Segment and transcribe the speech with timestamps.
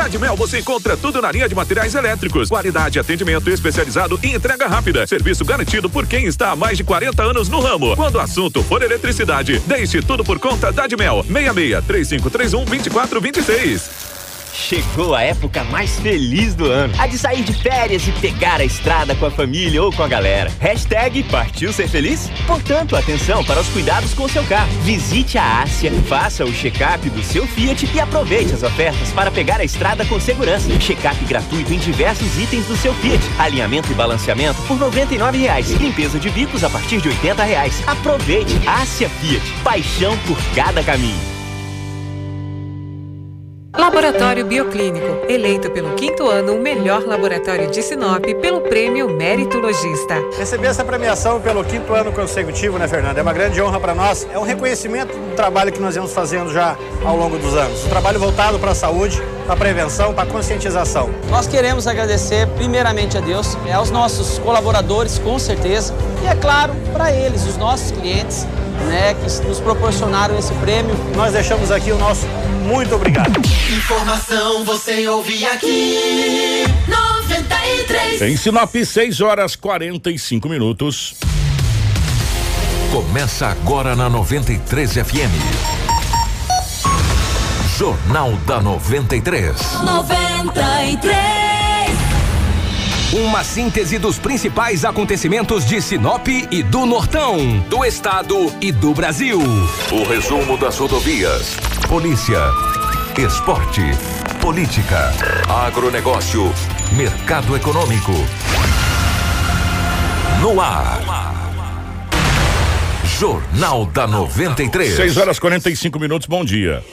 [0.00, 4.66] Na Admel você encontra tudo na linha de materiais elétricos, qualidade, atendimento especializado e entrega
[4.66, 5.06] rápida.
[5.06, 7.94] Serviço garantido por quem está há mais de 40 anos no ramo.
[7.94, 11.22] Quando o assunto for eletricidade, deixe tudo por conta da Admel.
[11.24, 14.09] 66 3531 2426.
[14.52, 16.92] Chegou a época mais feliz do ano.
[16.98, 20.08] A de sair de férias e pegar a estrada com a família ou com a
[20.08, 20.50] galera.
[20.60, 22.30] Hashtag partiu ser feliz?
[22.46, 24.70] Portanto, atenção para os cuidados com o seu carro.
[24.82, 29.60] Visite a Ásia, faça o check-up do seu Fiat e aproveite as ofertas para pegar
[29.60, 30.68] a estrada com segurança.
[30.78, 33.22] Check-up gratuito em diversos itens do seu Fiat.
[33.38, 35.78] Alinhamento e balanceamento por R$ 99,00.
[35.78, 37.88] Limpeza de bicos a partir de R$ 80,00.
[37.88, 39.44] Aproveite Ásia Fiat.
[39.62, 41.39] Paixão por cada caminho.
[43.76, 50.16] Laboratório Bioclínico, eleito pelo quinto ano o melhor laboratório de Sinop pelo prêmio Mérito Logista.
[50.36, 53.20] Receber essa premiação pelo quinto ano consecutivo, né, Fernanda?
[53.20, 54.26] É uma grande honra para nós.
[54.32, 57.84] É um reconhecimento do trabalho que nós vamos fazendo já ao longo dos anos.
[57.84, 61.08] Um trabalho voltado para a saúde, para a prevenção, para a conscientização.
[61.30, 66.74] Nós queremos agradecer primeiramente a Deus, é aos nossos colaboradores, com certeza, e é claro,
[66.92, 68.46] para eles, os nossos clientes,
[68.86, 70.94] né, que nos proporcionaram esse prêmio.
[71.16, 72.26] Nós deixamos aqui o nosso
[72.70, 73.40] muito obrigado.
[73.68, 76.64] Informação você ouve aqui.
[76.86, 78.22] 93.
[78.22, 81.14] Em Sinop, 6 horas 45 minutos.
[82.92, 85.32] Começa agora na 93 FM.
[87.76, 89.56] Jornal da 93.
[89.84, 91.49] 93.
[93.12, 99.40] Uma síntese dos principais acontecimentos de Sinop e do Nortão, do estado e do Brasil.
[99.90, 101.56] O resumo das rodovias,
[101.88, 102.38] polícia,
[103.18, 103.82] esporte,
[104.40, 105.12] política,
[105.48, 106.52] agronegócio,
[106.92, 108.12] mercado econômico.
[110.40, 111.00] No ar.
[113.18, 114.94] Jornal da 93.
[114.94, 116.84] 6 horas 45 minutos, bom dia.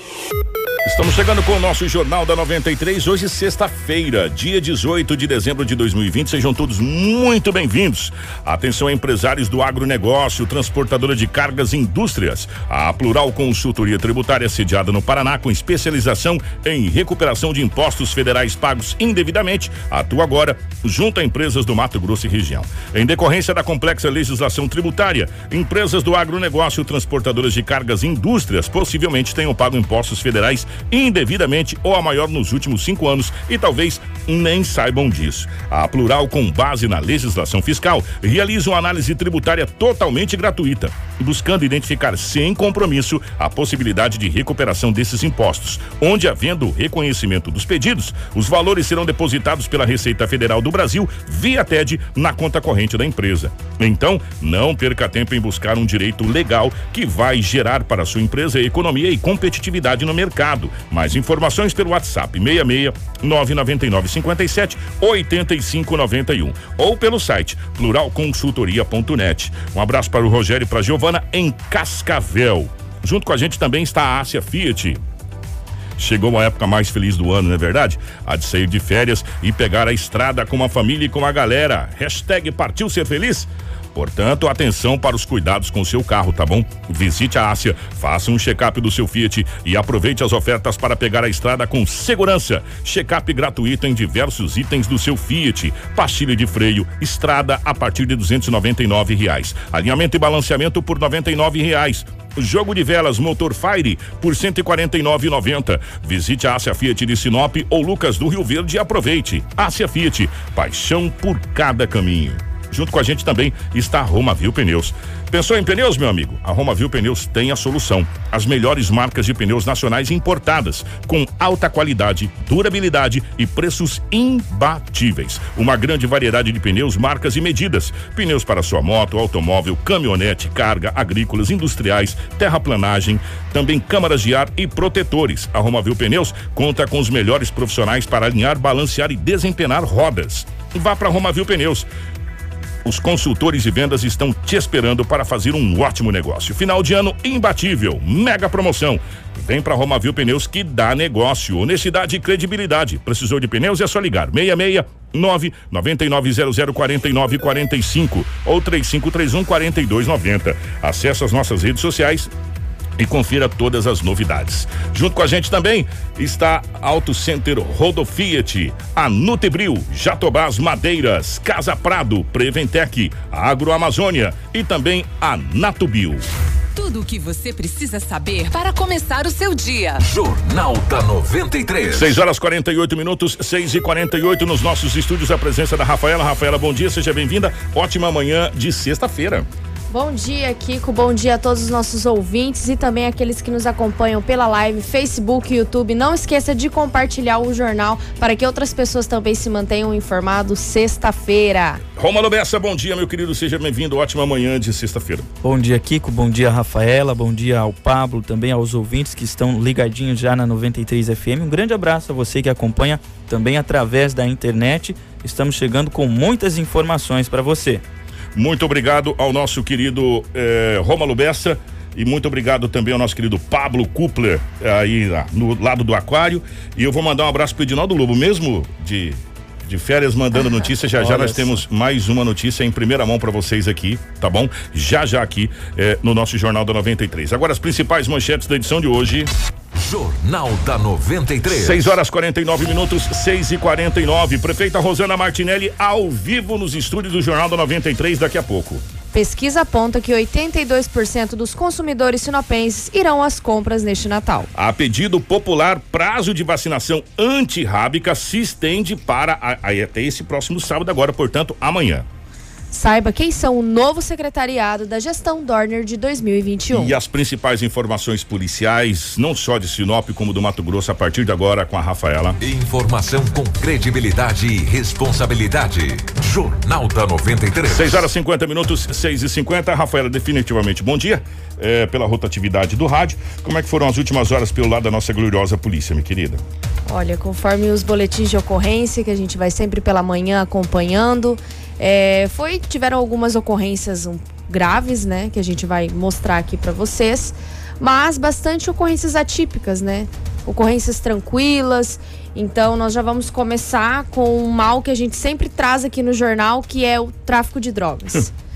[0.97, 5.75] Estamos chegando com o nosso Jornal da 93, hoje sexta-feira, dia 18 de dezembro de
[5.75, 6.27] 2020.
[6.27, 8.11] Sejam todos muito bem-vindos.
[8.43, 12.49] Atenção empresários do agronegócio, transportadora de cargas e indústrias.
[12.67, 18.97] A Plural Consultoria Tributária sediada no Paraná com especialização em recuperação de impostos federais pagos
[18.99, 22.63] indevidamente, atua agora junto a empresas do Mato Grosso e região.
[22.95, 29.35] Em decorrência da complexa legislação tributária, empresas do agronegócio, transportadoras de cargas e indústrias possivelmente
[29.35, 34.63] tenham pago impostos federais indevidamente ou a maior nos últimos cinco anos e talvez nem
[34.63, 35.47] saibam disso.
[35.69, 42.17] A Plural, com base na legislação fiscal, realiza uma análise tributária totalmente gratuita, buscando identificar
[42.17, 48.87] sem compromisso a possibilidade de recuperação desses impostos, onde, havendo reconhecimento dos pedidos, os valores
[48.87, 53.51] serão depositados pela Receita Federal do Brasil via TED na conta corrente da empresa.
[53.79, 58.59] Então, não perca tempo em buscar um direito legal que vai gerar para sua empresa
[58.59, 60.69] economia e competitividade no mercado.
[60.91, 69.51] Mais informações pelo WhatsApp 66 999 57 8591 ou pelo site pluralconsultoria.net.
[69.75, 72.69] Um abraço para o Rogério e para a Giovana em Cascavel.
[73.03, 74.97] Junto com a gente também está a Ásia Fiat.
[75.97, 77.97] Chegou a época mais feliz do ano, não é verdade?
[78.25, 81.31] A de sair de férias e pegar a estrada com a família e com a
[81.31, 81.89] galera.
[81.97, 83.47] Hashtag partiu ser feliz?
[83.97, 86.63] Portanto, atenção para os cuidados com o seu carro, tá bom?
[86.87, 91.23] Visite a Ásia, faça um check-up do seu Fiat e aproveite as ofertas para pegar
[91.23, 92.61] a estrada com segurança.
[92.83, 95.73] Check-up gratuito em diversos itens do seu Fiat.
[95.95, 98.15] Pastilha de freio, estrada a partir de
[99.11, 99.55] e reais.
[99.73, 100.99] Alinhamento e balanceamento por
[101.57, 102.05] e reais.
[102.37, 105.79] Jogo de velas motor Fire por 149,90.
[106.03, 109.43] Visite a Ásia Fiat de Sinop ou Lucas do Rio Verde e aproveite.
[109.57, 112.37] Ásia Fiat, paixão por cada caminho.
[112.71, 114.93] Junto com a gente também está a Roma Viu Pneus.
[115.31, 116.39] Pensou em pneus, meu amigo?
[116.41, 118.07] A Roma Viu Pneus tem a solução.
[118.31, 125.41] As melhores marcas de pneus nacionais importadas, com alta qualidade, durabilidade e preços imbatíveis.
[125.57, 127.91] Uma grande variedade de pneus, marcas e medidas.
[128.15, 133.19] Pneus para sua moto, automóvel, caminhonete, carga, agrícolas, industriais, terraplanagem,
[133.51, 135.49] também câmaras de ar e protetores.
[135.53, 140.47] A Roma Viu Pneus conta com os melhores profissionais para alinhar, balancear e desempenar rodas.
[140.75, 141.85] Vá para Roma Viu Pneus.
[142.87, 146.55] Os consultores de vendas estão te esperando para fazer um ótimo negócio.
[146.55, 148.97] Final de ano imbatível, mega promoção.
[149.45, 152.97] Vem para Romavil Pneus que dá negócio, honestidade e credibilidade.
[152.97, 154.29] Precisou de pneus é só ligar.
[154.31, 160.55] 66 9 9900 49 45 ou 3531 4290.
[160.81, 162.29] Acesse as nossas redes sociais
[162.97, 164.67] e confira todas as novidades.
[164.93, 165.85] Junto com a gente também
[166.17, 175.05] está Auto Center Rodo Fiat, a Nutebril, Jatobás Madeiras, Casa Prado, Preventec, Agroamazônia e também
[175.21, 176.17] a Natubio.
[176.77, 179.99] Tudo o que você precisa saber para começar o seu dia.
[179.99, 181.95] Jornal da 93.
[181.95, 185.31] 6 horas 48 minutos, 6 e 48 nos nossos estúdios.
[185.31, 186.23] A presença da Rafaela.
[186.23, 187.51] Rafaela, bom dia, seja bem-vinda.
[187.73, 189.43] Ótima manhã de sexta-feira.
[189.89, 190.91] Bom dia, Kiko.
[190.91, 194.81] Bom dia a todos os nossos ouvintes e também aqueles que nos acompanham pela live,
[194.81, 195.95] Facebook e YouTube.
[195.95, 201.79] Não esqueça de compartilhar o jornal para que outras pessoas também se mantenham informados sexta-feira.
[201.95, 203.33] Rômulo Bessa, bom dia, meu querido.
[203.33, 203.95] Seja bem-vindo.
[203.95, 205.23] Ótima manhã de sexta-feira.
[205.41, 206.11] Bom dia, Kiko.
[206.11, 207.15] Bom dia, Rafaela.
[207.15, 211.43] Bom dia ao Pablo, também aos ouvintes que estão ligadinhos já na 93 FM.
[211.43, 212.99] Um grande abraço a você que acompanha
[213.29, 214.93] também através da internet.
[215.23, 217.79] Estamos chegando com muitas informações para você.
[218.37, 221.59] Muito obrigado ao nosso querido eh, Rômulo Bessa
[221.95, 224.39] e muito obrigado também ao nosso querido Pablo Kupler
[224.79, 226.43] aí ah, no lado do aquário.
[226.77, 229.11] E eu vou mandar um abraço pro Edinaldo Lobo, mesmo de
[229.67, 230.87] de férias mandando notícia.
[230.87, 234.47] Já já nós temos mais uma notícia em primeira mão para vocês aqui, tá bom?
[234.73, 237.33] Já já aqui eh, no nosso Jornal da 93.
[237.33, 239.25] Agora as principais manchetes da edição de hoje.
[239.89, 241.65] Jornal da 93.
[241.65, 247.21] 6 horas 49 minutos, 6 e 49 Prefeita Rosana Martinelli ao vivo nos estúdios do
[247.21, 248.75] Jornal da 93 daqui a pouco.
[249.13, 254.45] Pesquisa aponta que 82% dos consumidores sinopenses irão às compras neste Natal.
[254.53, 260.59] A pedido popular, prazo de vacinação antirrábica se estende para a- aí até esse próximo
[260.59, 262.03] sábado agora, portanto, amanhã.
[262.69, 266.85] Saiba quem são o novo secretariado da gestão Dorner de 2021.
[266.85, 271.25] E as principais informações policiais, não só de Sinop como do Mato Grosso, a partir
[271.25, 272.35] de agora com a Rafaela.
[272.41, 275.97] Informação com credibilidade e responsabilidade.
[276.33, 277.71] Jornal da 93.
[277.71, 281.23] 6 horas 50 minutos, 6 e 50 Rafaela, definitivamente bom dia
[281.59, 283.17] eh, pela rotatividade do rádio.
[283.43, 286.37] Como é que foram as últimas horas pelo lado da nossa gloriosa polícia, minha querida?
[286.91, 291.37] Olha, conforme os boletins de ocorrência, que a gente vai sempre pela manhã acompanhando,
[291.79, 294.17] é, foi tiveram algumas ocorrências um,
[294.49, 297.33] graves, né, que a gente vai mostrar aqui para vocês,
[297.79, 300.07] mas bastante ocorrências atípicas, né?
[300.45, 301.99] Ocorrências tranquilas.
[302.35, 306.13] Então, nós já vamos começar com um mal que a gente sempre traz aqui no
[306.13, 308.31] jornal, que é o tráfico de drogas.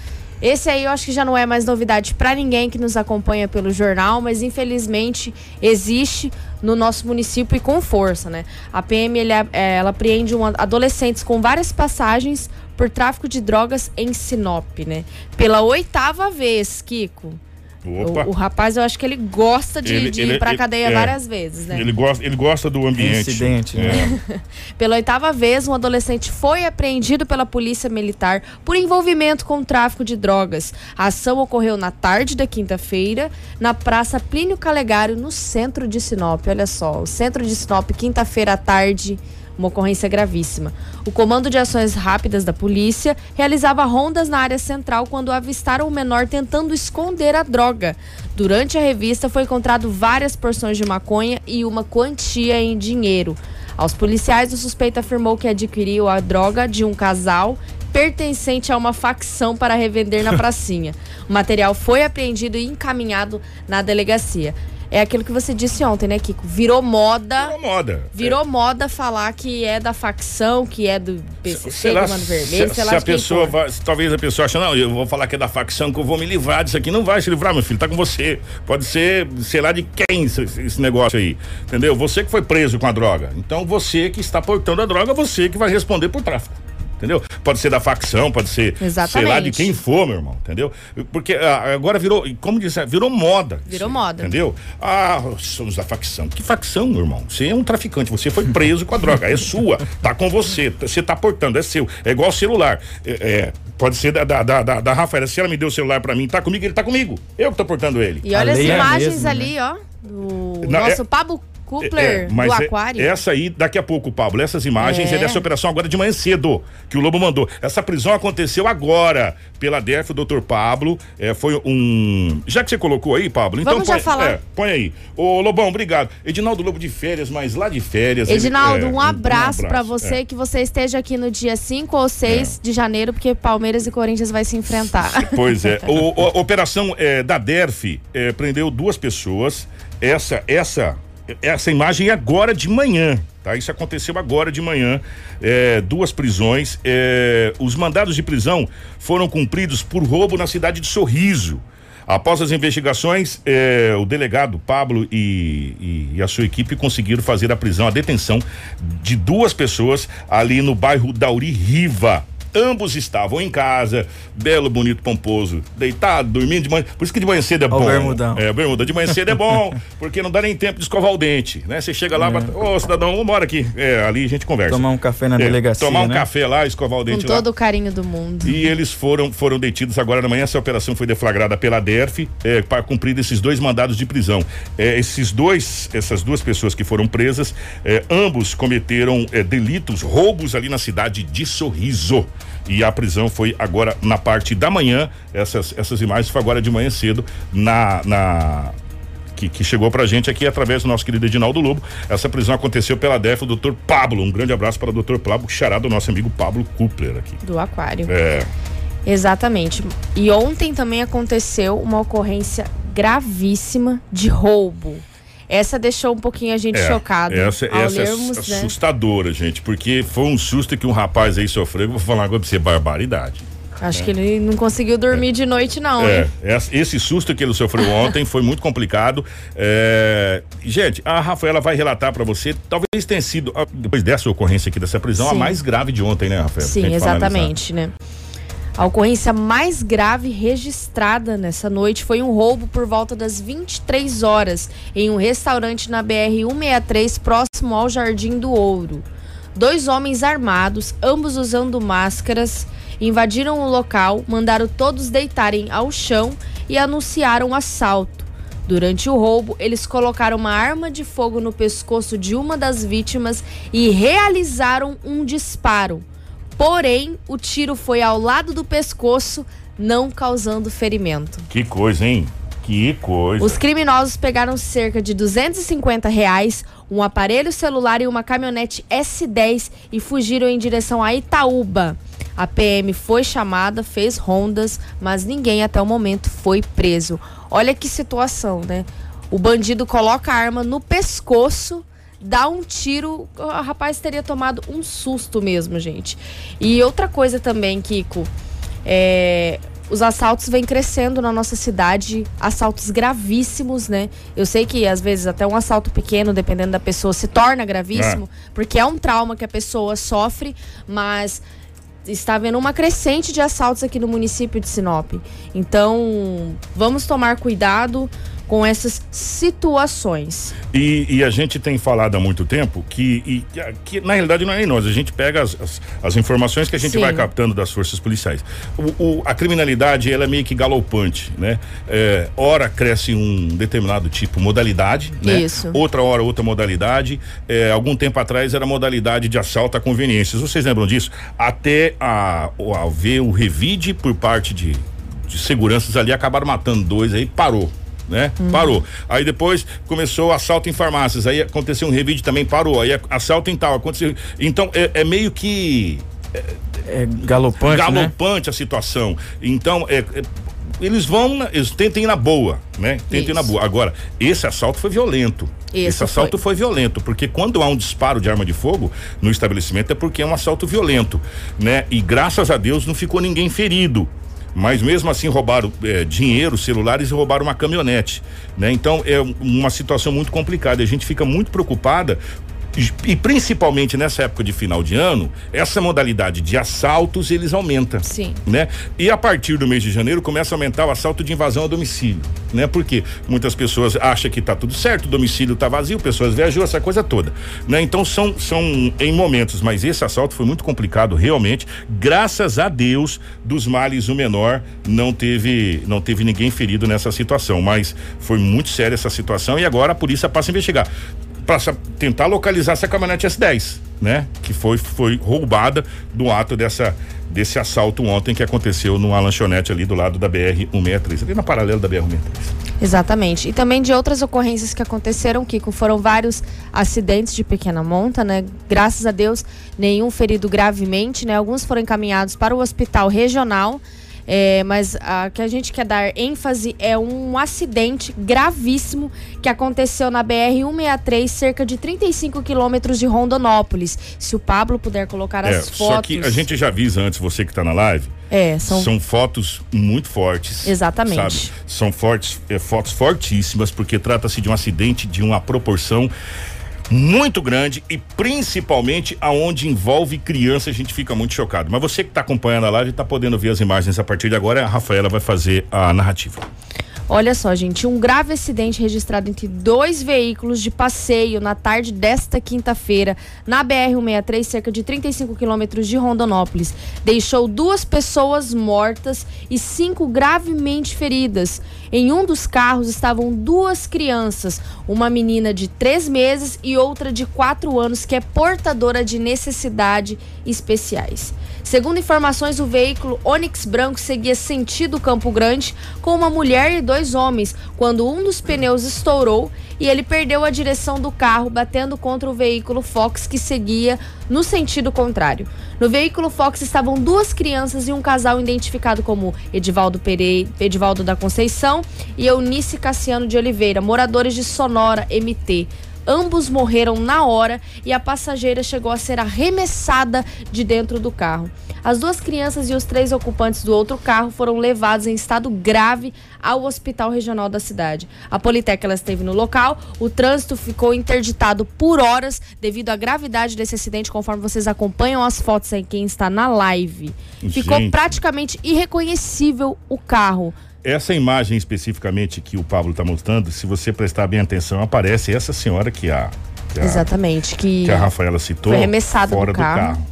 [0.41, 3.47] Esse aí eu acho que já não é mais novidade para ninguém que nos acompanha
[3.47, 8.43] pelo jornal, mas infelizmente existe no nosso município e com força, né?
[8.73, 13.91] A PM ele, é- ela apreende um, adolescentes com várias passagens por tráfico de drogas
[13.95, 15.05] em Sinop, né?
[15.37, 17.33] Pela oitava vez, Kiko.
[17.83, 18.25] Opa.
[18.25, 20.57] O, o rapaz, eu acho que ele gosta de, Ele- de ele- ir pra ele-
[20.57, 20.93] cadeia é.
[20.93, 21.79] várias vezes, né?
[21.81, 23.31] Ele gosta, ele gosta do ambiente.
[23.31, 24.19] Incidente, né?
[24.29, 24.39] É.
[24.77, 30.03] Pela oitava vez, um adolescente foi apreendido pela polícia militar por envolvimento com o tráfico
[30.03, 30.73] de drogas.
[30.97, 36.45] A ação ocorreu na tarde da quinta-feira, na Praça Plínio Calegário, no centro de Sinop.
[36.47, 39.17] Olha só, o centro de Sinop, quinta-feira à tarde.
[39.57, 40.73] Uma ocorrência gravíssima.
[41.05, 45.91] O Comando de Ações Rápidas da polícia realizava rondas na área central quando avistaram o
[45.91, 47.95] menor tentando esconder a droga.
[48.35, 53.35] Durante a revista foi encontrado várias porções de maconha e uma quantia em dinheiro.
[53.77, 57.57] Aos policiais, o suspeito afirmou que adquiriu a droga de um casal
[57.91, 60.93] pertencente a uma facção para revender na pracinha.
[61.29, 64.55] O material foi apreendido e encaminhado na delegacia.
[64.91, 66.45] É aquilo que você disse ontem, né, Kiko?
[66.45, 67.45] Virou moda.
[67.45, 68.03] Virou moda.
[68.13, 72.67] Virou moda falar que é da facção, que é do PCC, Sei lá, Comando Vermelho,
[72.67, 75.27] se, sei lá se a pessoa vai, talvez a pessoa ache, não, eu vou falar
[75.27, 76.91] que é da facção que eu vou me livrar disso aqui.
[76.91, 78.41] Não vai se livrar, meu filho, tá com você.
[78.65, 81.37] Pode ser, sei lá de quem esse, esse negócio aí.
[81.63, 81.95] Entendeu?
[81.95, 83.31] Você que foi preso com a droga.
[83.37, 86.53] Então você que está portando a droga, você que vai responder por tráfico.
[87.01, 87.19] Entendeu?
[87.43, 88.85] Pode ser da facção, pode ser, sei
[89.25, 89.57] lá, de Exatamente.
[89.57, 90.71] quem for, meu irmão, entendeu?
[91.11, 93.59] Porque ah, agora virou, como disse, virou moda.
[93.65, 94.21] Virou moda.
[94.21, 94.53] Entendeu?
[94.79, 96.27] Ah, somos da facção.
[96.27, 97.25] Que facção, meu irmão?
[97.27, 100.69] Você é um traficante, você foi preso com a droga, é sua, tá com você,
[100.69, 101.87] você tá portando, é seu.
[102.05, 102.79] É igual celular.
[103.03, 105.71] É, é, pode ser da, da, da, da, da Rafaela, se ela me deu o
[105.71, 107.17] celular pra mim, tá comigo, ele tá comigo.
[107.35, 108.21] Eu que tô portando ele.
[108.23, 111.41] E olha as é imagens mesma, ali, ó, do Não, nosso é- Pablo,
[111.93, 113.01] É, mas do é- Aquário.
[113.01, 115.15] essa aí, daqui a pouco, Pablo, essas imagens é.
[115.15, 115.19] É.
[115.19, 117.47] dessa operação agora de manhã cedo, que o Lobo mandou.
[117.61, 120.97] Essa prisão aconteceu agora, pela DEF, o doutor Pablo.
[121.17, 122.41] É, foi um.
[122.47, 124.29] Já que você colocou aí, Pablo, então Vamos já põe, falar.
[124.29, 124.93] é, põe aí.
[125.15, 126.09] Ô, Lobão, obrigado.
[126.25, 128.27] Edinaldo Lobo de férias, mas lá de férias.
[128.29, 129.83] ele- Edinaldo, é, um abraço pra é.
[129.83, 133.91] você, que você esteja aqui no dia 5 ou 6 de janeiro, porque Palmeiras e
[133.91, 135.11] Corinthians vai se enfrentar.
[135.35, 135.79] Pois é.
[135.87, 139.67] O, a operação é, da DERF é, prendeu duas pessoas.
[139.99, 140.97] Essa, essa,
[141.41, 143.19] essa imagem é agora de manhã.
[143.43, 143.55] Tá?
[143.55, 145.01] Isso aconteceu agora de manhã.
[145.41, 146.79] É, duas prisões.
[146.83, 148.67] É, os mandados de prisão
[148.99, 151.59] foram cumpridos por roubo na cidade de Sorriso.
[152.07, 157.51] Após as investigações, é, o delegado Pablo e, e- e a sua equipe conseguiram fazer
[157.51, 158.39] a prisão, a detenção
[159.01, 162.25] de duas pessoas ali no bairro Dauri Riva.
[162.55, 164.05] Ambos estavam em casa,
[164.35, 166.85] belo, bonito, pomposo, deitado, dormindo de manhã.
[166.97, 167.81] Por isso que de manhã cedo é bom.
[167.83, 168.37] o bermudão.
[168.37, 168.85] É, bermuda.
[168.85, 171.79] De manhã cedo é bom, porque não dá nem tempo de escovar o dente, né?
[171.81, 173.65] Você chega lá, bate- ô cidadão, vamos embora aqui.
[173.75, 174.71] É, ali a gente conversa.
[174.75, 176.15] Tomar um café na É, delegacia, Tomar um né?
[176.15, 177.35] café lá, escovar o Com dente lá.
[177.37, 178.47] todo o carinho do mundo.
[178.47, 180.43] E eles foram, foram detidos agora na manhã.
[180.43, 184.43] Essa operação foi deflagrada pela DERF é, para cumprir esses dois mandados de prisão.
[184.77, 187.53] É, esses dois, essas duas pessoas que foram presas,
[187.85, 192.25] é, ambos cometeram é, delitos, roubos ali na cidade de Sorriso.
[192.67, 195.09] E a prisão foi agora na parte da manhã.
[195.33, 198.01] Essas, essas imagens foi agora de manhã cedo na.
[198.05, 198.71] na
[199.35, 201.81] que, que chegou pra gente aqui através do nosso querido Edinaldo Lobo.
[202.07, 204.21] Essa prisão aconteceu pela DEF, o doutor Pablo.
[204.21, 207.35] Um grande abraço para o doutor Pablo, xará do nosso amigo Pablo Kupler aqui.
[207.43, 208.05] Do Aquário.
[208.09, 208.45] É.
[209.05, 209.83] Exatamente.
[210.15, 214.95] E ontem também aconteceu uma ocorrência gravíssima de roubo.
[215.51, 217.35] Essa deixou um pouquinho a gente É, chocado.
[217.35, 218.57] Essa, essa lermos, é né?
[218.59, 221.87] assustadora, gente, porque foi um susto que um rapaz aí sofreu.
[221.87, 223.41] Eu vou falar agora pra você, barbaridade.
[223.81, 226.27] Acho que ele não conseguiu dormir de noite, não, É,
[226.71, 229.25] esse susto que ele sofreu ontem foi muito complicado.
[229.55, 234.69] É, gente, a Rafaela vai relatar pra você, talvez tenha sido, ah, depois dessa ocorrência
[234.69, 235.37] aqui dessa prisão, a Sim.
[235.37, 236.69] mais grave de ontem, né, Rafaela?
[236.69, 237.09] Sim, analisar.
[237.17, 237.89] exatamente, né?
[238.77, 244.69] A ocorrência mais grave registrada nessa noite foi um roubo por volta das 23 horas
[244.95, 249.03] em um restaurante na BR-163, próximo ao Jardim do Ouro.
[249.53, 252.65] Dois homens armados, ambos usando máscaras,
[253.01, 256.31] invadiram o local, mandaram todos deitarem ao chão
[256.69, 258.25] e anunciaram um assalto.
[258.69, 263.43] Durante o roubo, eles colocaram uma arma de fogo no pescoço de uma das vítimas
[263.73, 266.01] e realizaram um disparo.
[266.57, 269.45] Porém, o tiro foi ao lado do pescoço,
[269.77, 271.39] não causando ferimento.
[271.49, 272.27] Que coisa, hein?
[272.63, 273.43] Que coisa.
[273.43, 279.99] Os criminosos pegaram cerca de 250 reais, um aparelho celular e uma caminhonete S10 e
[279.99, 281.97] fugiram em direção a Itaúba.
[282.37, 287.19] A PM foi chamada, fez rondas, mas ninguém até o momento foi preso.
[287.49, 288.85] Olha que situação, né?
[289.29, 291.83] O bandido coloca a arma no pescoço,
[292.21, 293.27] dá um tiro.
[293.37, 296.17] O rapaz teria tomado um susto mesmo, gente.
[296.59, 298.23] E outra coisa também, Kiko,
[298.85, 299.59] é,
[299.89, 304.09] os assaltos vêm crescendo na nossa cidade, assaltos gravíssimos, né?
[304.35, 308.29] Eu sei que às vezes até um assalto pequeno, dependendo da pessoa, se torna gravíssimo,
[308.53, 310.55] porque é um trauma que a pessoa sofre,
[310.87, 311.41] mas
[312.07, 315.13] está havendo uma crescente de assaltos aqui no município de Sinop.
[315.53, 318.09] Então, vamos tomar cuidado
[318.51, 320.53] com essas situações.
[320.73, 323.45] E, e a gente tem falado há muito tempo que, e-
[323.85, 326.75] que, na realidade não é nem nós, a gente pega as, as, as informações que
[326.75, 326.99] a gente Sim.
[326.99, 328.43] vai captando das forças policiais.
[328.77, 331.59] O, o- a criminalidade ela é meio que galopante, né?
[331.87, 335.39] É, hora cresce um determinado tipo modalidade, né?
[335.39, 335.71] Isso.
[335.73, 337.21] Outra hora outra modalidade.
[337.47, 340.41] É, algum tempo atrás era modalidade de assalto a conveniências.
[340.41, 341.09] Vocês lembram disso?
[341.39, 344.75] Até a, a ver o revide por parte de,
[345.25, 347.71] de seguranças ali acabaram matando dois aí parou
[348.11, 348.31] né?
[348.51, 348.83] Parou.
[349.09, 352.79] Aí depois começou o assalto em farmácias, aí aconteceu um revide também, parou.
[352.81, 354.13] Aí assalto em tal, aconteceu.
[354.39, 355.97] Então é, é meio que
[356.87, 357.91] É galopante, né?
[358.01, 359.17] galopante a situação.
[359.41, 360.21] Então é, é,
[360.79, 362.97] eles vão, na- eles tentem ir na boa, né?
[363.09, 363.51] Tentem ir na Isso.
[363.51, 363.63] boa.
[363.63, 365.47] Agora, esse assalto foi violento.
[365.73, 366.53] Esse esse assalto foi.
[366.53, 366.55] foi.
[366.55, 368.91] violento, porque quando há um disparo de arma de fogo
[369.21, 371.21] no estabelecimento é porque é um assalto violento,
[371.59, 371.85] né?
[371.89, 374.07] E graças a Deus não ficou ninguém ferido.
[374.53, 378.21] Mas mesmo assim roubaram eh, dinheiro, celulares e roubaram uma caminhonete,
[378.57, 378.71] né?
[378.71, 380.83] Então é um- uma situação muito complicada.
[380.83, 382.19] A gente fica muito preocupada
[383.05, 388.33] e- principalmente nessa época de final de ano, essa modalidade de assaltos eles aumentam, Sim.
[388.45, 388.67] né?
[388.97, 391.67] E a partir do mês de janeiro começa a aumentar o assalto de invasão a
[391.67, 392.21] domicílio,
[392.53, 392.67] né?
[392.67, 396.79] Porque muitas pessoas acham que tá tudo certo, o domicílio tá vazio, pessoas viajou, essa
[396.79, 397.33] coisa toda,
[397.67, 397.81] né?
[397.81, 398.61] Então são são
[398.99, 401.67] em momentos, mas esse assalto foi muito complicado realmente.
[401.89, 407.61] Graças a Deus, dos males o menor, não teve não teve ninguém ferido nessa situação,
[407.61, 410.87] mas foi muito séria essa situação e agora a polícia passa a investigar.
[411.45, 411.57] Para
[411.97, 414.27] tentar localizar essa caminhonete S10, né?
[414.41, 415.83] Que foi, foi roubada
[416.13, 416.95] do ato dessa
[417.31, 421.41] desse assalto ontem que aconteceu numa lanchonete ali do lado da BR 163, ali na
[421.41, 422.61] paralela da BR 163.
[422.81, 423.47] Exatamente.
[423.47, 426.43] E também de outras ocorrências que aconteceram, Kiko, foram vários
[426.73, 428.43] acidentes de pequena monta, né?
[428.67, 429.45] Graças a Deus,
[429.77, 431.35] nenhum ferido gravemente, né?
[431.35, 433.79] Alguns foram encaminhados para o hospital regional.
[434.33, 439.11] É, mas a que a gente quer dar ênfase é um acidente gravíssimo
[439.41, 443.97] que aconteceu na BR-163, cerca de 35 quilômetros de Rondonópolis.
[444.17, 445.77] Se o Pablo puder colocar É, as fotos.
[445.77, 448.07] só que a gente já avisa antes, você que está na live.
[448.29, 450.65] É, são- São fotos muito fortes.
[450.65, 451.15] Exatamente.
[451.49, 451.51] sabe?
[451.67, 456.09] São fortes, é, fotos fortíssimas, porque trata-se de um acidente de uma proporção
[456.91, 461.71] muito grande e principalmente aonde envolve criança, a gente fica muito chocado.
[461.71, 464.35] Mas você que está acompanhando a live está podendo ver as imagens a partir de
[464.35, 464.63] agora.
[464.63, 466.41] A Rafaela vai fazer a narrativa.
[467.13, 472.39] Olha só, gente, um grave acidente registrado entre dois veículos de passeio na tarde desta
[472.39, 476.73] quinta-feira na BR-163, cerca de 35 quilômetros de Rondonópolis.
[477.03, 481.61] Deixou duas pessoas mortas e cinco gravemente feridas.
[481.91, 487.25] Em um dos carros estavam duas crianças, uma menina de três meses e outra de
[487.25, 491.33] quatro anos, que é portadora de necessidade especiais.
[491.63, 497.15] Segundo informações, o veículo Onix branco seguia sentido Campo Grande com uma mulher e dois
[497.15, 502.29] homens, quando um dos pneus estourou e ele perdeu a direção do carro, batendo contra
[502.29, 503.99] o veículo Fox que seguia
[504.29, 505.47] no sentido contrário.
[505.79, 511.15] No veículo Fox estavam duas crianças e um casal identificado como Edivaldo Pereira, Edivaldo da
[511.15, 511.81] Conceição
[512.17, 515.67] e Eunice Cassiano de Oliveira, moradores de Sonora MT.
[516.11, 521.49] Ambos morreram na hora e a passageira chegou a ser arremessada de dentro do carro.
[521.81, 526.13] As duas crianças e os três ocupantes do outro carro foram levados em estado grave
[526.43, 528.09] ao hospital regional da cidade.
[528.29, 533.55] A Politec ela esteve no local, o trânsito ficou interditado por horas devido à gravidade
[533.55, 537.15] desse acidente, conforme vocês acompanham as fotos aí, quem está na live.
[537.49, 537.89] Ficou Gente.
[537.89, 540.53] praticamente irreconhecível o carro.
[540.83, 545.53] Essa imagem especificamente que o Pablo está mostrando, se você prestar bem atenção, aparece essa
[545.53, 546.29] senhora que a,
[546.73, 549.79] que a, Exatamente, que, que a Rafaela citou foi arremessada fora do do carro.
[549.95, 550.07] carro.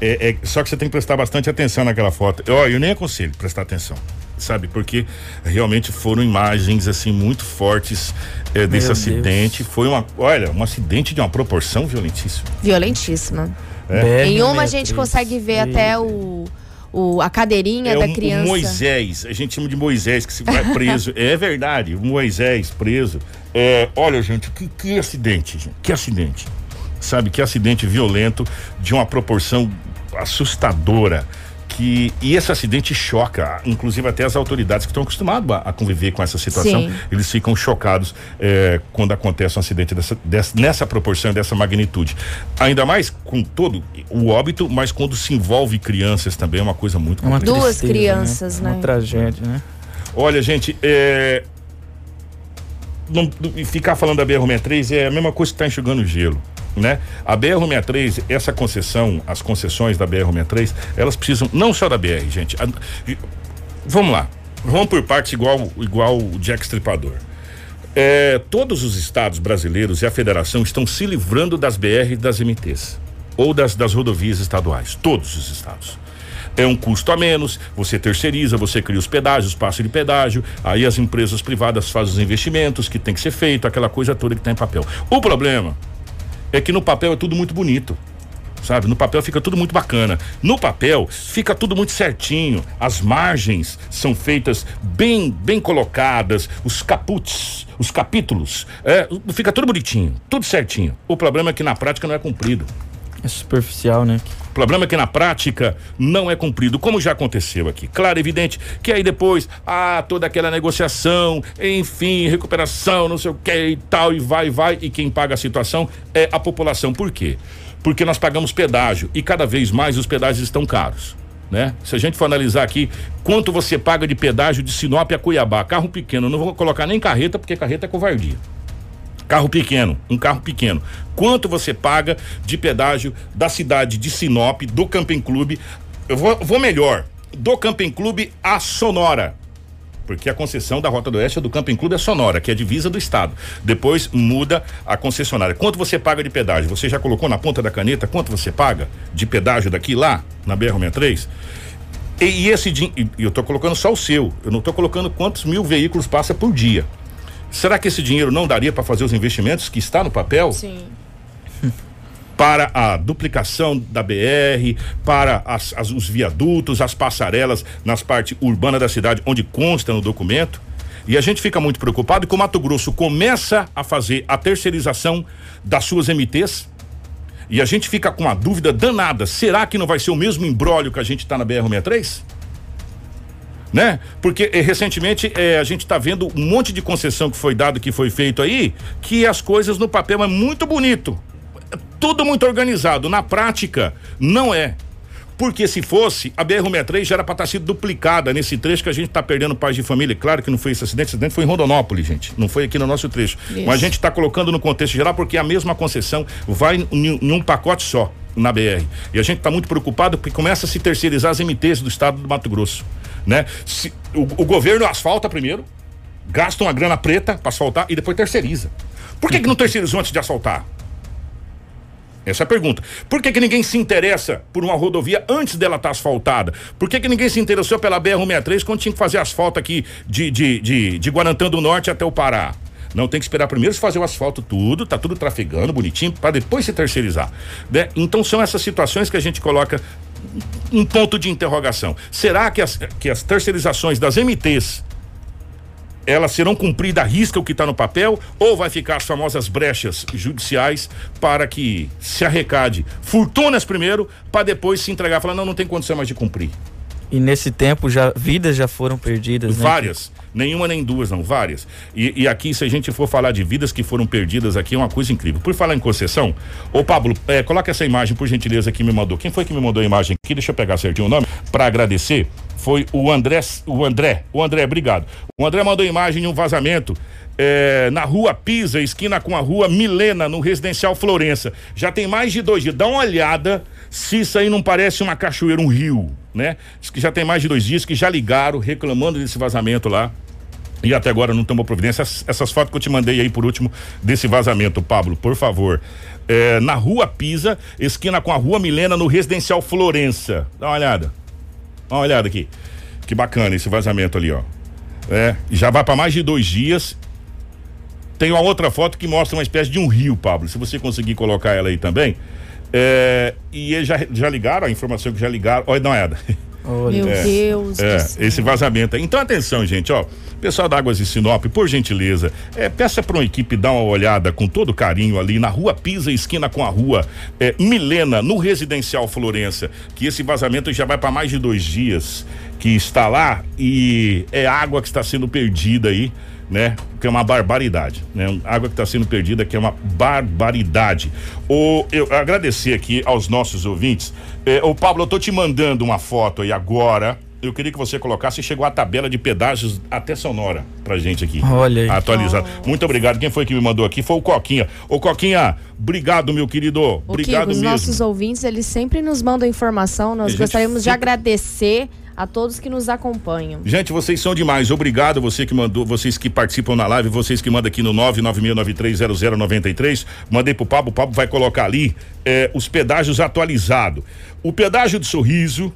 [0.00, 2.42] É, é- só que você tem que prestar bastante atenção naquela foto.
[2.46, 3.96] Eu, eu nem aconselho prestar atenção,
[4.36, 4.68] sabe?
[4.68, 5.06] Porque
[5.44, 8.14] realmente foram imagens assim muito fortes
[8.54, 9.64] é, desse Meu acidente.
[9.64, 12.46] Foi uma, olha, um acidente de uma proporção violentíssima.
[12.62, 13.50] Violentíssima.
[13.88, 14.26] É.
[14.26, 16.44] Em uma a gente consegue ver até o,
[16.92, 18.44] o, a cadeirinha É da o- criança.
[18.44, 21.12] o Moisés, a gente chama de Moisés que se vai preso.
[21.16, 23.18] é verdade, Moisés preso.
[23.54, 26.46] É, olha, gente, que, que acidente, gente, que acidente.
[27.00, 28.44] Sabe, que acidente violento
[28.80, 29.70] de uma proporção
[30.18, 31.26] assustadora.
[31.80, 36.12] Que, e esse acidente choca, inclusive até as autoridades que estão acostumadas a, a conviver
[36.12, 36.92] com essa situação, Sim.
[37.10, 42.14] eles ficam chocados é, quando acontece um acidente dessa, dessa- nessa proporção, dessa magnitude.
[42.58, 46.98] Ainda mais com todo o óbito, mas quando se envolve crianças também é uma coisa
[46.98, 47.58] muito Uma complicada.
[47.60, 48.78] Duas tristeza, crianças, Uma né?
[48.82, 49.62] tragédia, né?
[50.14, 51.44] Olha, gente, é.
[53.08, 56.40] Não, não- ficar falando da BR-63 é a mesma coisa que está enxugando gelo.
[56.76, 57.00] Né?
[57.26, 62.56] A BR-63, essa concessão, as concessões da BR-63, elas precisam não só da BR, gente.
[62.62, 62.68] A-
[63.86, 64.28] vamos lá,
[64.64, 67.14] vamos por partes igual igual o Jack Stripador.
[67.94, 72.38] É, todos os estados brasileiros e a federação estão se livrando das BR e das
[72.38, 73.00] MTs
[73.36, 75.98] ou das, das rodovias estaduais, todos os estados.
[76.56, 80.84] É um custo a menos, você terceiriza, você cria os pedágios, passe de pedágio, aí
[80.84, 84.40] as empresas privadas fazem os investimentos que tem que ser feito, aquela coisa toda que
[84.40, 84.84] está em papel.
[85.08, 85.76] O problema
[86.52, 87.96] é que no papel é tudo muito bonito.
[88.62, 88.86] Sabe?
[88.86, 90.18] No papel fica tudo muito bacana.
[90.42, 92.62] No papel fica tudo muito certinho.
[92.78, 96.48] As margens são feitas bem, bem colocadas.
[96.62, 100.96] Os caputs, os capítulos, é, fica tudo bonitinho, tudo certinho.
[101.08, 102.66] O problema é que na prática não é cumprido.
[103.22, 104.20] É superficial, né?
[104.50, 107.86] O problema é que na prática não é cumprido, como já aconteceu aqui.
[107.86, 113.68] Claro, evidente que aí depois, ah, toda aquela negociação, enfim, recuperação, não sei o que
[113.68, 116.92] e tal, e vai, vai, e quem paga a situação é a população.
[116.92, 117.38] Por quê?
[117.82, 121.16] Porque nós pagamos pedágio e cada vez mais os pedágios estão caros.
[121.50, 121.74] Né?
[121.82, 122.88] Se a gente for analisar aqui
[123.24, 127.00] quanto você paga de pedágio de Sinop a Cuiabá, carro pequeno, não vou colocar nem
[127.00, 128.36] carreta, porque carreta é covardia.
[129.30, 130.82] Carro pequeno, um carro pequeno.
[131.14, 135.56] Quanto você paga de pedágio da cidade de Sinop, do Camping Clube?
[136.08, 137.04] Eu vou, vou melhor,
[137.38, 139.36] do Camping Clube a Sonora.
[140.04, 142.54] Porque a concessão da Rota do Oeste é do Camping Clube é Sonora, que é
[142.54, 143.32] a divisa do estado.
[143.62, 145.54] Depois muda a concessionária.
[145.54, 146.68] Quanto você paga de pedágio?
[146.68, 150.56] Você já colocou na ponta da caneta quanto você paga de pedágio daqui lá, na
[150.56, 151.28] BR-63?
[152.20, 155.08] E, e esse din- e eu estou colocando só o seu, eu não estou colocando
[155.08, 156.84] quantos mil veículos passa por dia.
[157.50, 160.52] Será que esse dinheiro não daria para fazer os investimentos que está no papel?
[160.52, 160.78] Sim.
[162.36, 168.80] para a duplicação da BR, para as, as- os viadutos, as passarelas nas partes urbanas
[168.80, 170.58] da cidade, onde consta no documento.
[171.06, 175.22] E a gente fica muito preocupado que o Mato Grosso começa a fazer a terceirização
[175.62, 176.66] das suas MTs.
[177.50, 180.46] E a gente fica com uma dúvida danada: será que não vai ser o mesmo
[180.46, 182.22] embrólio que a gente está na BR-63?
[183.72, 184.00] Né?
[184.20, 187.80] Porque eh, recentemente eh, a gente está vendo um monte de concessão que foi dado,
[187.80, 191.18] que foi feito aí, que as coisas no papel é muito bonito,
[191.72, 193.08] É tudo muito organizado.
[193.08, 194.74] Na prática, não é.
[195.40, 198.92] Porque se fosse, a BR-63 já era para estar sido duplicada nesse trecho que a
[198.92, 200.14] gente está perdendo pais de família.
[200.14, 202.34] Claro que não foi esse acidente, esse acidente foi em Rondonópolis, gente.
[202.36, 203.38] Não foi aqui no nosso trecho.
[203.48, 203.62] Isso.
[203.64, 207.32] Mas a gente está colocando no contexto geral porque a mesma concessão vai em, em
[207.32, 208.84] um pacote só na BR.
[209.14, 212.20] E a gente está muito preocupado porque começa a se terceirizar as MTs do estado
[212.20, 212.84] do Mato Grosso,
[213.26, 213.46] né?
[213.64, 215.64] Se- o, o governo asfalta primeiro,
[216.28, 218.70] gasta uma grana preta para asfaltar e depois terceiriza.
[219.20, 220.64] Por que, que não terceirizou antes de asfaltar?
[222.24, 222.82] Essa é a pergunta.
[223.08, 226.52] Por que, que ninguém se interessa por uma rodovia antes dela estar asfaltada?
[226.78, 230.30] Por que, que ninguém se interessou pela BR-163 quando tinha que fazer asfalto aqui de,
[230.30, 232.54] de, de, de Guarantã do Norte até o Pará?
[232.94, 236.64] Não, tem que esperar primeiro fazer o asfalto tudo, tá tudo trafegando, bonitinho, para depois
[236.64, 237.32] se terceirizar.
[237.70, 237.88] né?
[237.96, 239.80] Então são essas situações que a gente coloca
[240.72, 241.96] um ponto de interrogação.
[242.10, 244.84] Será que as, que as terceirizações das MTs
[246.06, 249.48] elas serão cumpridas à risca o que está no papel ou vai ficar as famosas
[249.48, 250.88] brechas judiciais
[251.20, 255.96] para que se arrecade fortunas primeiro para depois se entregar falar não não tem condição
[255.96, 256.50] mais de cumprir
[257.10, 259.62] E nesse tempo já vidas já foram perdidas, né?
[260.34, 261.66] Nenhuma nem duas não várias.
[261.94, 264.78] E, e aqui se a gente for falar de vidas que foram perdidas aqui é
[264.78, 265.40] uma coisa incrível.
[265.40, 266.34] Por falar em concessão
[266.72, 269.16] ô Pablo é, coloca essa imagem por gentileza que me mandou.
[269.18, 270.34] Quem foi que me mandou a imagem aqui?
[270.34, 272.26] Deixa eu pegar certinho o nome para agradecer
[272.60, 275.06] foi o André o André o André obrigado
[275.38, 276.94] o André mandou imagem de um vazamento
[277.42, 281.50] é, na rua Pisa, esquina com a rua Milena, no residencial Florença.
[281.74, 282.74] Já tem mais de dois dias.
[282.74, 286.58] Dá uma olhada se isso aí não parece uma cachoeira, um rio, né?
[286.82, 290.12] Diz que já tem mais de dois dias que já ligaram reclamando desse vazamento lá.
[290.82, 292.02] E até agora não tomou providência.
[292.02, 295.80] Essas, essas fotos que eu te mandei aí por último desse vazamento, Pablo, por favor.
[296.28, 300.46] É, na rua Pisa, esquina com a rua Milena, no residencial Florença.
[300.58, 301.19] Dá uma olhada.
[301.90, 302.48] Uma olhada aqui.
[303.06, 304.42] Que bacana esse vazamento ali, ó.
[305.10, 306.96] É, já vai para mais de dois dias.
[308.18, 310.46] Tem uma outra foto que mostra uma espécie de um rio, Pablo.
[310.48, 312.16] Se você conseguir colocar ela aí também.
[312.72, 315.64] É, e eles já, já ligaram, a informação que já ligaram.
[315.66, 316.18] Olha, dá uma olhada.
[316.90, 318.26] Meu Deus do É, céu.
[318.26, 318.96] esse vazamento.
[318.96, 319.02] aí.
[319.02, 320.04] Então, atenção, gente, ó.
[320.40, 324.32] Pessoal da Águas de Sinop, por gentileza, é, peça para uma equipe dar uma olhada
[324.32, 327.06] com todo carinho ali na rua Pisa, esquina com a rua
[327.38, 332.24] é, Milena, no residencial Florença, que esse vazamento já vai para mais de dois dias
[332.58, 336.10] que está lá e é água que está sendo perdida aí,
[336.50, 336.74] né?
[337.00, 338.40] Que é uma barbaridade, né?
[338.44, 341.10] Água que está sendo perdida que é uma barbaridade.
[341.48, 344.12] O, eu agradecer aqui aos nossos ouvintes.
[344.44, 347.18] É, ô Pablo, eu tô te mandando uma foto aí agora.
[347.42, 351.40] Eu queria que você colocasse, chegou a tabela de pedágios até sonora pra gente aqui.
[351.42, 351.88] Olha aí.
[351.88, 352.46] Atualizado.
[352.66, 353.18] Muito obrigado.
[353.18, 354.02] Quem foi que me mandou aqui?
[354.02, 354.68] Foi o Coquinha.
[354.90, 356.82] Ô Coquinha, obrigado, meu querido.
[356.82, 357.70] O obrigado Kiko, os mesmo.
[357.70, 360.14] nossos ouvintes, eles sempre nos mandam informação.
[360.14, 361.88] Nós gostaríamos de fica- agradecer
[362.20, 363.62] a todos que nos acompanham.
[363.64, 364.70] Gente, vocês são demais.
[364.70, 370.04] Obrigado você que mandou, vocês que participam na live, vocês que mandam aqui no 996930093.
[370.28, 374.04] Mandei pro Pablo, o Pablo vai colocar ali é, os pedágios atualizados.
[374.42, 375.72] O pedágio de sorriso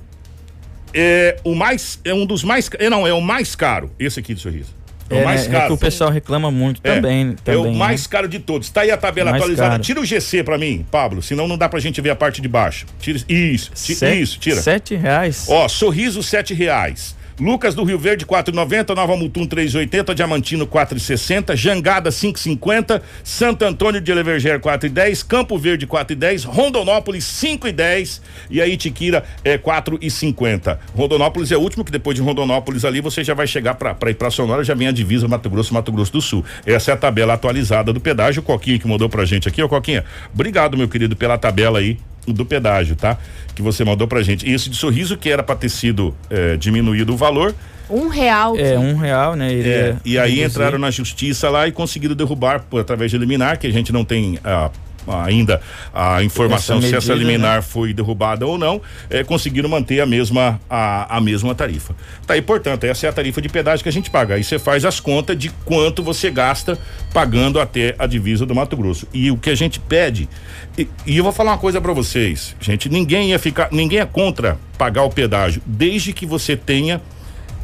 [0.92, 4.35] é o mais, é um dos mais, é, não, é o mais caro, esse aqui
[4.35, 4.83] de sorriso.
[5.10, 5.48] É, É, o mais né?
[5.48, 5.66] É caro.
[5.68, 7.36] que o pessoal reclama muito É, também.
[7.44, 8.08] é o também, mais né?
[8.10, 8.70] caro de todos.
[8.70, 9.70] Tá aí a tabela Mais atualizada.
[9.72, 9.82] caro.
[9.82, 12.48] Tira o GC pra mim, Pablo, senão não dá pra gente ver a parte de
[12.48, 12.86] baixo.
[12.98, 14.60] Tira isso, ti- Sete- isso, tira.
[14.62, 15.46] Sete reais.
[15.48, 17.14] Ó, Sorriso sete reais.
[17.38, 24.12] Lucas do Rio Verde 4,90, Nova Mutum 3,80, Diamantino 4,60, Jangada 5,50, Santo Antônio de
[24.12, 30.78] Eleverger 4,10, Campo Verde 4,10, Rondonópolis 5,10 e aí Tiquira é 4,50.
[30.94, 34.14] Rondonópolis é o último que depois de Rondonópolis ali você já vai chegar pra ir
[34.14, 36.44] pra Sonora, já vem a divisa Mato Grosso, Mato Grosso do Sul.
[36.64, 39.68] Essa é a tabela atualizada do pedágio, o Coquinha que mandou pra gente aqui, ô
[39.68, 40.04] Coquinha.
[40.32, 43.18] Obrigado, meu querido, pela tabela aí do pedágio, tá?
[43.54, 44.48] Que você mandou pra gente.
[44.48, 47.54] E esse de sorriso que era pra ter sido eh, diminuído o valor.
[47.88, 48.56] Um real.
[48.56, 49.52] É, um real, né?
[49.52, 50.46] É, e aí reduzir.
[50.46, 54.04] entraram na justiça lá e conseguiram derrubar por, através de liminar, que a gente não
[54.04, 54.70] tem ah,
[55.06, 55.60] ainda
[55.92, 57.62] a informação se essa liminar né?
[57.62, 61.94] foi derrubada ou não, eh, conseguiram manter a mesma, a, a mesma tarifa.
[62.26, 64.34] Tá aí, portanto, essa é a tarifa de pedágio que a gente paga.
[64.34, 66.78] Aí você faz as contas de quanto você gasta
[67.12, 69.06] pagando até a divisa do Mato Grosso.
[69.12, 70.28] E o que a gente pede,
[70.76, 74.06] e, e eu vou falar uma coisa pra vocês, gente, ninguém ia ficar, ninguém é
[74.06, 77.00] contra pagar o pedágio, desde que você tenha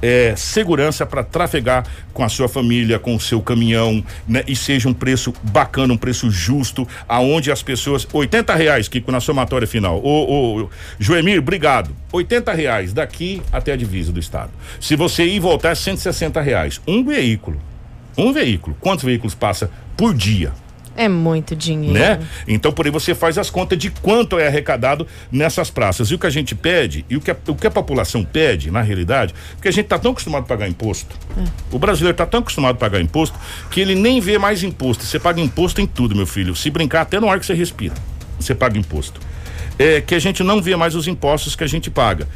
[0.02, 4.42] é, segurança para trafegar com a sua família, com o seu caminhão, né?
[4.46, 8.06] E seja um preço bacana, um preço justo, aonde as pessoas.
[8.12, 10.00] 80 reais, Kiko, na somatória final.
[10.02, 11.94] Ô, ô, Joemir, obrigado.
[12.12, 14.50] 80 reais daqui até a divisa do estado.
[14.80, 16.80] Se você ir voltar, é 160 reais.
[16.86, 17.60] Um veículo.
[18.16, 18.76] Um veículo.
[18.80, 20.52] Quantos veículos passa por dia?
[20.96, 21.98] É muito dinheiro.
[21.98, 22.20] né?
[22.46, 26.10] Então por aí você faz as contas de quanto é arrecadado nessas praças.
[26.10, 28.70] E o que a gente pede, e o que a, o que a população pede,
[28.70, 31.16] na realidade, porque a gente está tão acostumado a pagar imposto.
[31.70, 33.38] O brasileiro está tão acostumado a pagar imposto
[33.70, 35.04] que ele nem vê mais imposto.
[35.04, 36.54] Você paga imposto em tudo, meu filho.
[36.54, 37.94] Se brincar até no ar que você respira,
[38.38, 39.20] você paga imposto.
[39.78, 42.28] É que a gente não vê mais os impostos que a gente paga.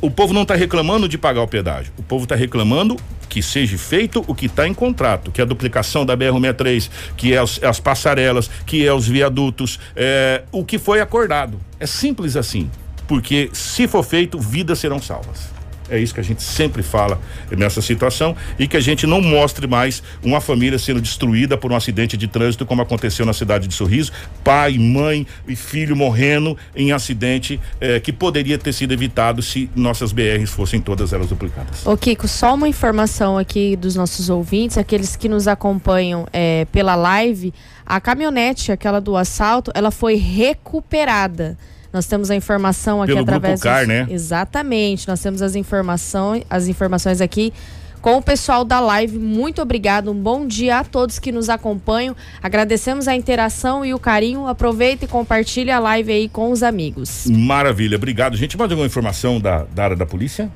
[0.00, 1.92] O povo não está reclamando de pagar o pedágio.
[1.96, 2.96] O povo está reclamando
[3.32, 7.32] que seja feito o que está em contrato, que é a duplicação da BR-63, que
[7.32, 11.58] é as, as passarelas, que é os viadutos, é, o que foi acordado.
[11.80, 12.70] É simples assim.
[13.08, 15.51] Porque se for feito, vidas serão salvas.
[15.92, 19.66] É isso que a gente sempre fala nessa situação e que a gente não mostre
[19.66, 23.74] mais uma família sendo destruída por um acidente de trânsito como aconteceu na cidade de
[23.74, 24.10] Sorriso,
[24.42, 30.12] pai, mãe e filho morrendo em acidente eh, que poderia ter sido evitado se nossas
[30.12, 31.86] BRs fossem todas elas duplicadas.
[31.86, 36.94] Ô Kiko, só uma informação aqui dos nossos ouvintes, aqueles que nos acompanham é, pela
[36.94, 37.52] live,
[37.84, 41.58] a caminhonete, aquela do assalto, ela foi recuperada.
[41.92, 44.06] Nós temos a informação aqui Pelo através Grupo Car, dos- né?
[44.10, 45.06] Exatamente.
[45.08, 47.52] Nós temos as informações, as informações aqui
[48.00, 49.18] com o pessoal da live.
[49.18, 50.10] Muito obrigado.
[50.10, 52.16] Um bom dia a todos que nos acompanham.
[52.42, 54.46] Agradecemos a interação e o carinho.
[54.48, 57.26] Aproveita e compartilhe a live aí com os amigos.
[57.28, 58.36] Maravilha, obrigado.
[58.36, 60.50] Gente, mais alguma informação da, da área da polícia?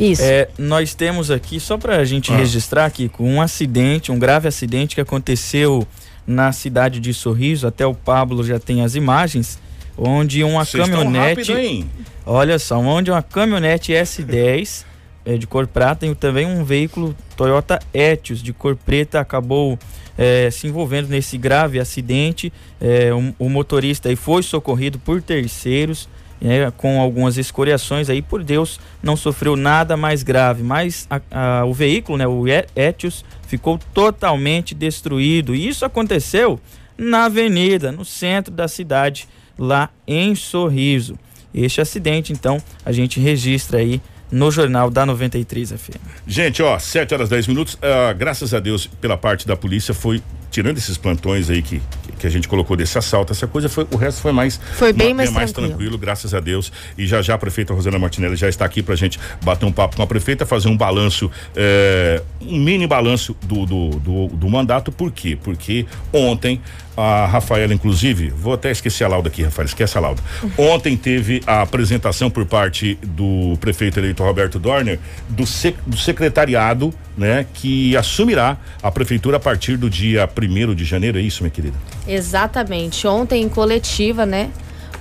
[0.00, 0.22] Isso.
[0.24, 2.36] É, nós temos aqui, só pra gente Ah.
[2.36, 5.86] registrar aqui, com um acidente, um grave acidente que aconteceu
[6.26, 9.58] na cidade de Sorriso, até o Pablo já tem as imagens,
[9.96, 11.52] onde uma Vocês caminhonete.
[11.52, 11.86] rápido?
[12.26, 14.84] Olha só, onde uma caminhonete S10
[15.26, 19.78] é, de cor prata e também um veículo Toyota Etios de cor preta acabou
[20.16, 22.52] é, se envolvendo nesse grave acidente.
[22.80, 26.08] É, um- o motorista aí foi socorrido por terceiros.
[26.40, 31.20] né, com algumas escoriações aí, por Deus, não sofreu nada mais grave, mas a-
[31.60, 32.44] a- o veículo, né, o
[32.76, 35.54] Etios, ficou totalmente destruído.
[35.54, 36.60] E isso aconteceu
[36.98, 39.26] na avenida, no centro da cidade,
[39.58, 41.18] lá em Sorriso.
[41.54, 44.00] Este acidente, então, a gente registra aí
[44.32, 45.96] no jornal da 93 FM.
[46.26, 47.78] Gente, ó, 7 horas 10 minutos.
[47.80, 51.80] ah, graças a Deus, pela parte da polícia, foi tirando esses plantões aí que,
[52.18, 55.12] que a gente colocou desse assalto, essa coisa foi, o resto foi mais Foi bem
[55.12, 55.98] ma- mais tranquilo.
[55.98, 56.72] graças a Deus.
[56.98, 59.96] E já já a prefeita Rosana Martinelli já está aqui pra gente bater um papo
[59.96, 64.90] com a prefeita, fazer um balanço, eh, um mini balanço do, do, do, do mandato.
[64.92, 65.36] Por quê?
[65.42, 66.60] Porque ontem
[66.96, 70.22] a Rafaela, inclusive, vou até esquecer a lauda aqui, Rafaela, esquece a lauda.
[70.56, 76.92] Ontem teve a apresentação por parte do prefeito eleito Roberto Dorner do, sec- do secretariado,
[77.16, 81.50] né, que assumirá a prefeitura a partir do dia primeiro de janeiro, é isso, minha
[81.50, 81.76] querida?
[82.06, 83.06] Exatamente.
[83.06, 84.50] Ontem, em coletiva, né?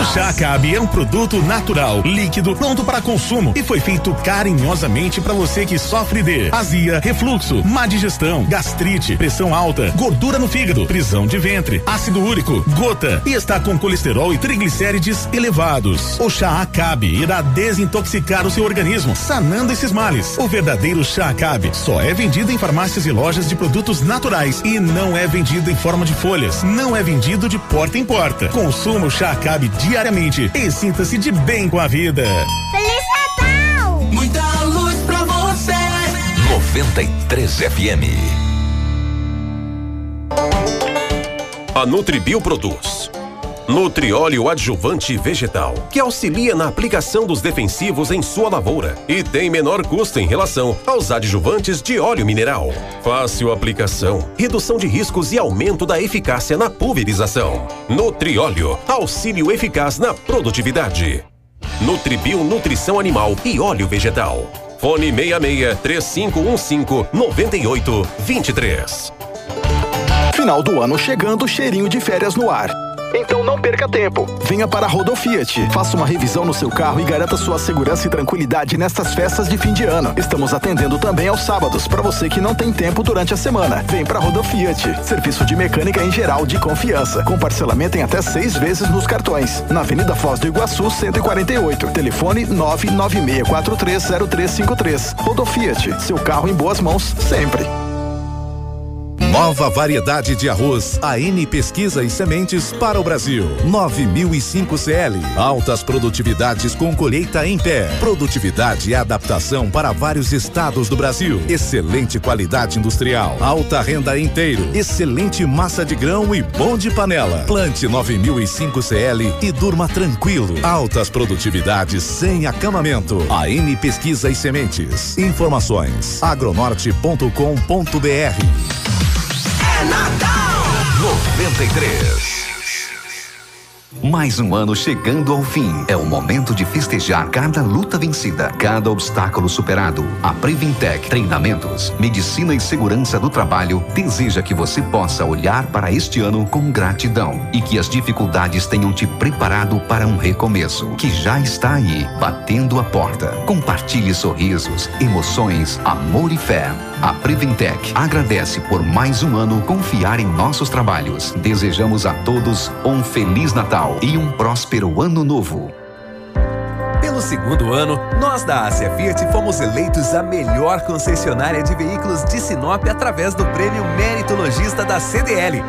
[0.00, 5.20] O chá cabe é um produto natural, líquido, pronto para consumo e foi feito carinhosamente
[5.20, 10.86] para você que sofre de azia, refluxo, má digestão, gastrite, pressão alta, gordura no fígado,
[10.86, 16.18] prisão de ventre, ácido úrico, gota e está com colesterol e triglicérides elevados.
[16.18, 20.38] O chá Acabe irá desintoxicar o seu organismo, sanando esses males.
[20.38, 24.80] O verdadeiro chá Acabe só é vendido em farmácias e lojas de produtos naturais e
[24.80, 28.48] não é vendido em forma de folhas, não é vendido de porta em porta.
[28.48, 32.24] Consuma o chá Acabe diariamente e sinta-se de bem com a vida.
[32.70, 33.02] Feliz
[33.40, 34.00] Natal!
[34.12, 35.72] Muita luz pra você!
[36.50, 38.04] 93 FM.
[41.74, 43.01] A Nutribio produz
[43.72, 49.86] Nutrióleo adjuvante vegetal, que auxilia na aplicação dos defensivos em sua lavoura e tem menor
[49.86, 52.68] custo em relação aos adjuvantes de óleo mineral.
[53.02, 57.66] Fácil aplicação, redução de riscos e aumento da eficácia na pulverização.
[57.88, 61.24] Nutrióleo, auxílio eficaz na produtividade.
[61.80, 64.50] Nutribio Nutrição Animal e Óleo Vegetal.
[64.80, 69.12] Fone 66 3515 9823.
[70.34, 72.81] Final do ano chegando, cheirinho de férias no ar.
[73.14, 74.26] Então não perca tempo.
[74.44, 75.68] Venha para a Rodofiat.
[75.70, 79.58] Faça uma revisão no seu carro e garanta sua segurança e tranquilidade nestas festas de
[79.58, 80.12] fim de ano.
[80.16, 83.84] Estamos atendendo também aos sábados para você que não tem tempo durante a semana.
[83.88, 85.04] Vem para a Rodofiat.
[85.04, 87.22] Serviço de mecânica em geral de confiança.
[87.22, 89.62] Com parcelamento em até seis vezes nos cartões.
[89.68, 91.88] Na Avenida Foz do Iguaçu, 148.
[91.88, 95.14] Telefone 996430353.
[95.18, 96.02] Rodofiat.
[96.02, 97.66] Seu carro em boas mãos sempre.
[99.32, 103.48] Nova variedade de arroz AN Pesquisa e Sementes para o Brasil.
[103.64, 105.18] 9005 CL.
[105.34, 107.88] Altas produtividades com colheita em pé.
[107.98, 111.40] Produtividade e adaptação para vários estados do Brasil.
[111.48, 113.38] Excelente qualidade industrial.
[113.40, 114.68] Alta renda inteiro.
[114.74, 117.44] Excelente massa de grão e bom de panela.
[117.46, 120.56] Plante 9005 CL e durma tranquilo.
[120.62, 123.16] Altas produtividades sem acamamento.
[123.32, 125.16] AN Pesquisa e Sementes.
[125.16, 129.11] Informações agronorte.com.br
[129.84, 130.62] Natal
[131.38, 132.41] 93.
[134.02, 135.84] Mais um ano chegando ao fim.
[135.86, 140.04] É o momento de festejar cada luta vencida, cada obstáculo superado.
[140.20, 146.18] A Preventec Treinamentos, Medicina e Segurança do Trabalho deseja que você possa olhar para este
[146.18, 151.38] ano com gratidão e que as dificuldades tenham te preparado para um recomeço que já
[151.38, 153.28] está aí, batendo a porta.
[153.46, 156.72] Compartilhe sorrisos, emoções, amor e fé.
[157.00, 161.32] A Preventec agradece por mais um ano confiar em nossos trabalhos.
[161.38, 165.70] Desejamos a todos um feliz Natal e um próspero ano novo.
[167.00, 172.40] Pelo segundo ano, nós da Ásia Fiat fomos eleitos a melhor concessionária de veículos de
[172.40, 175.62] Sinop através do prêmio Meritologista da CDL.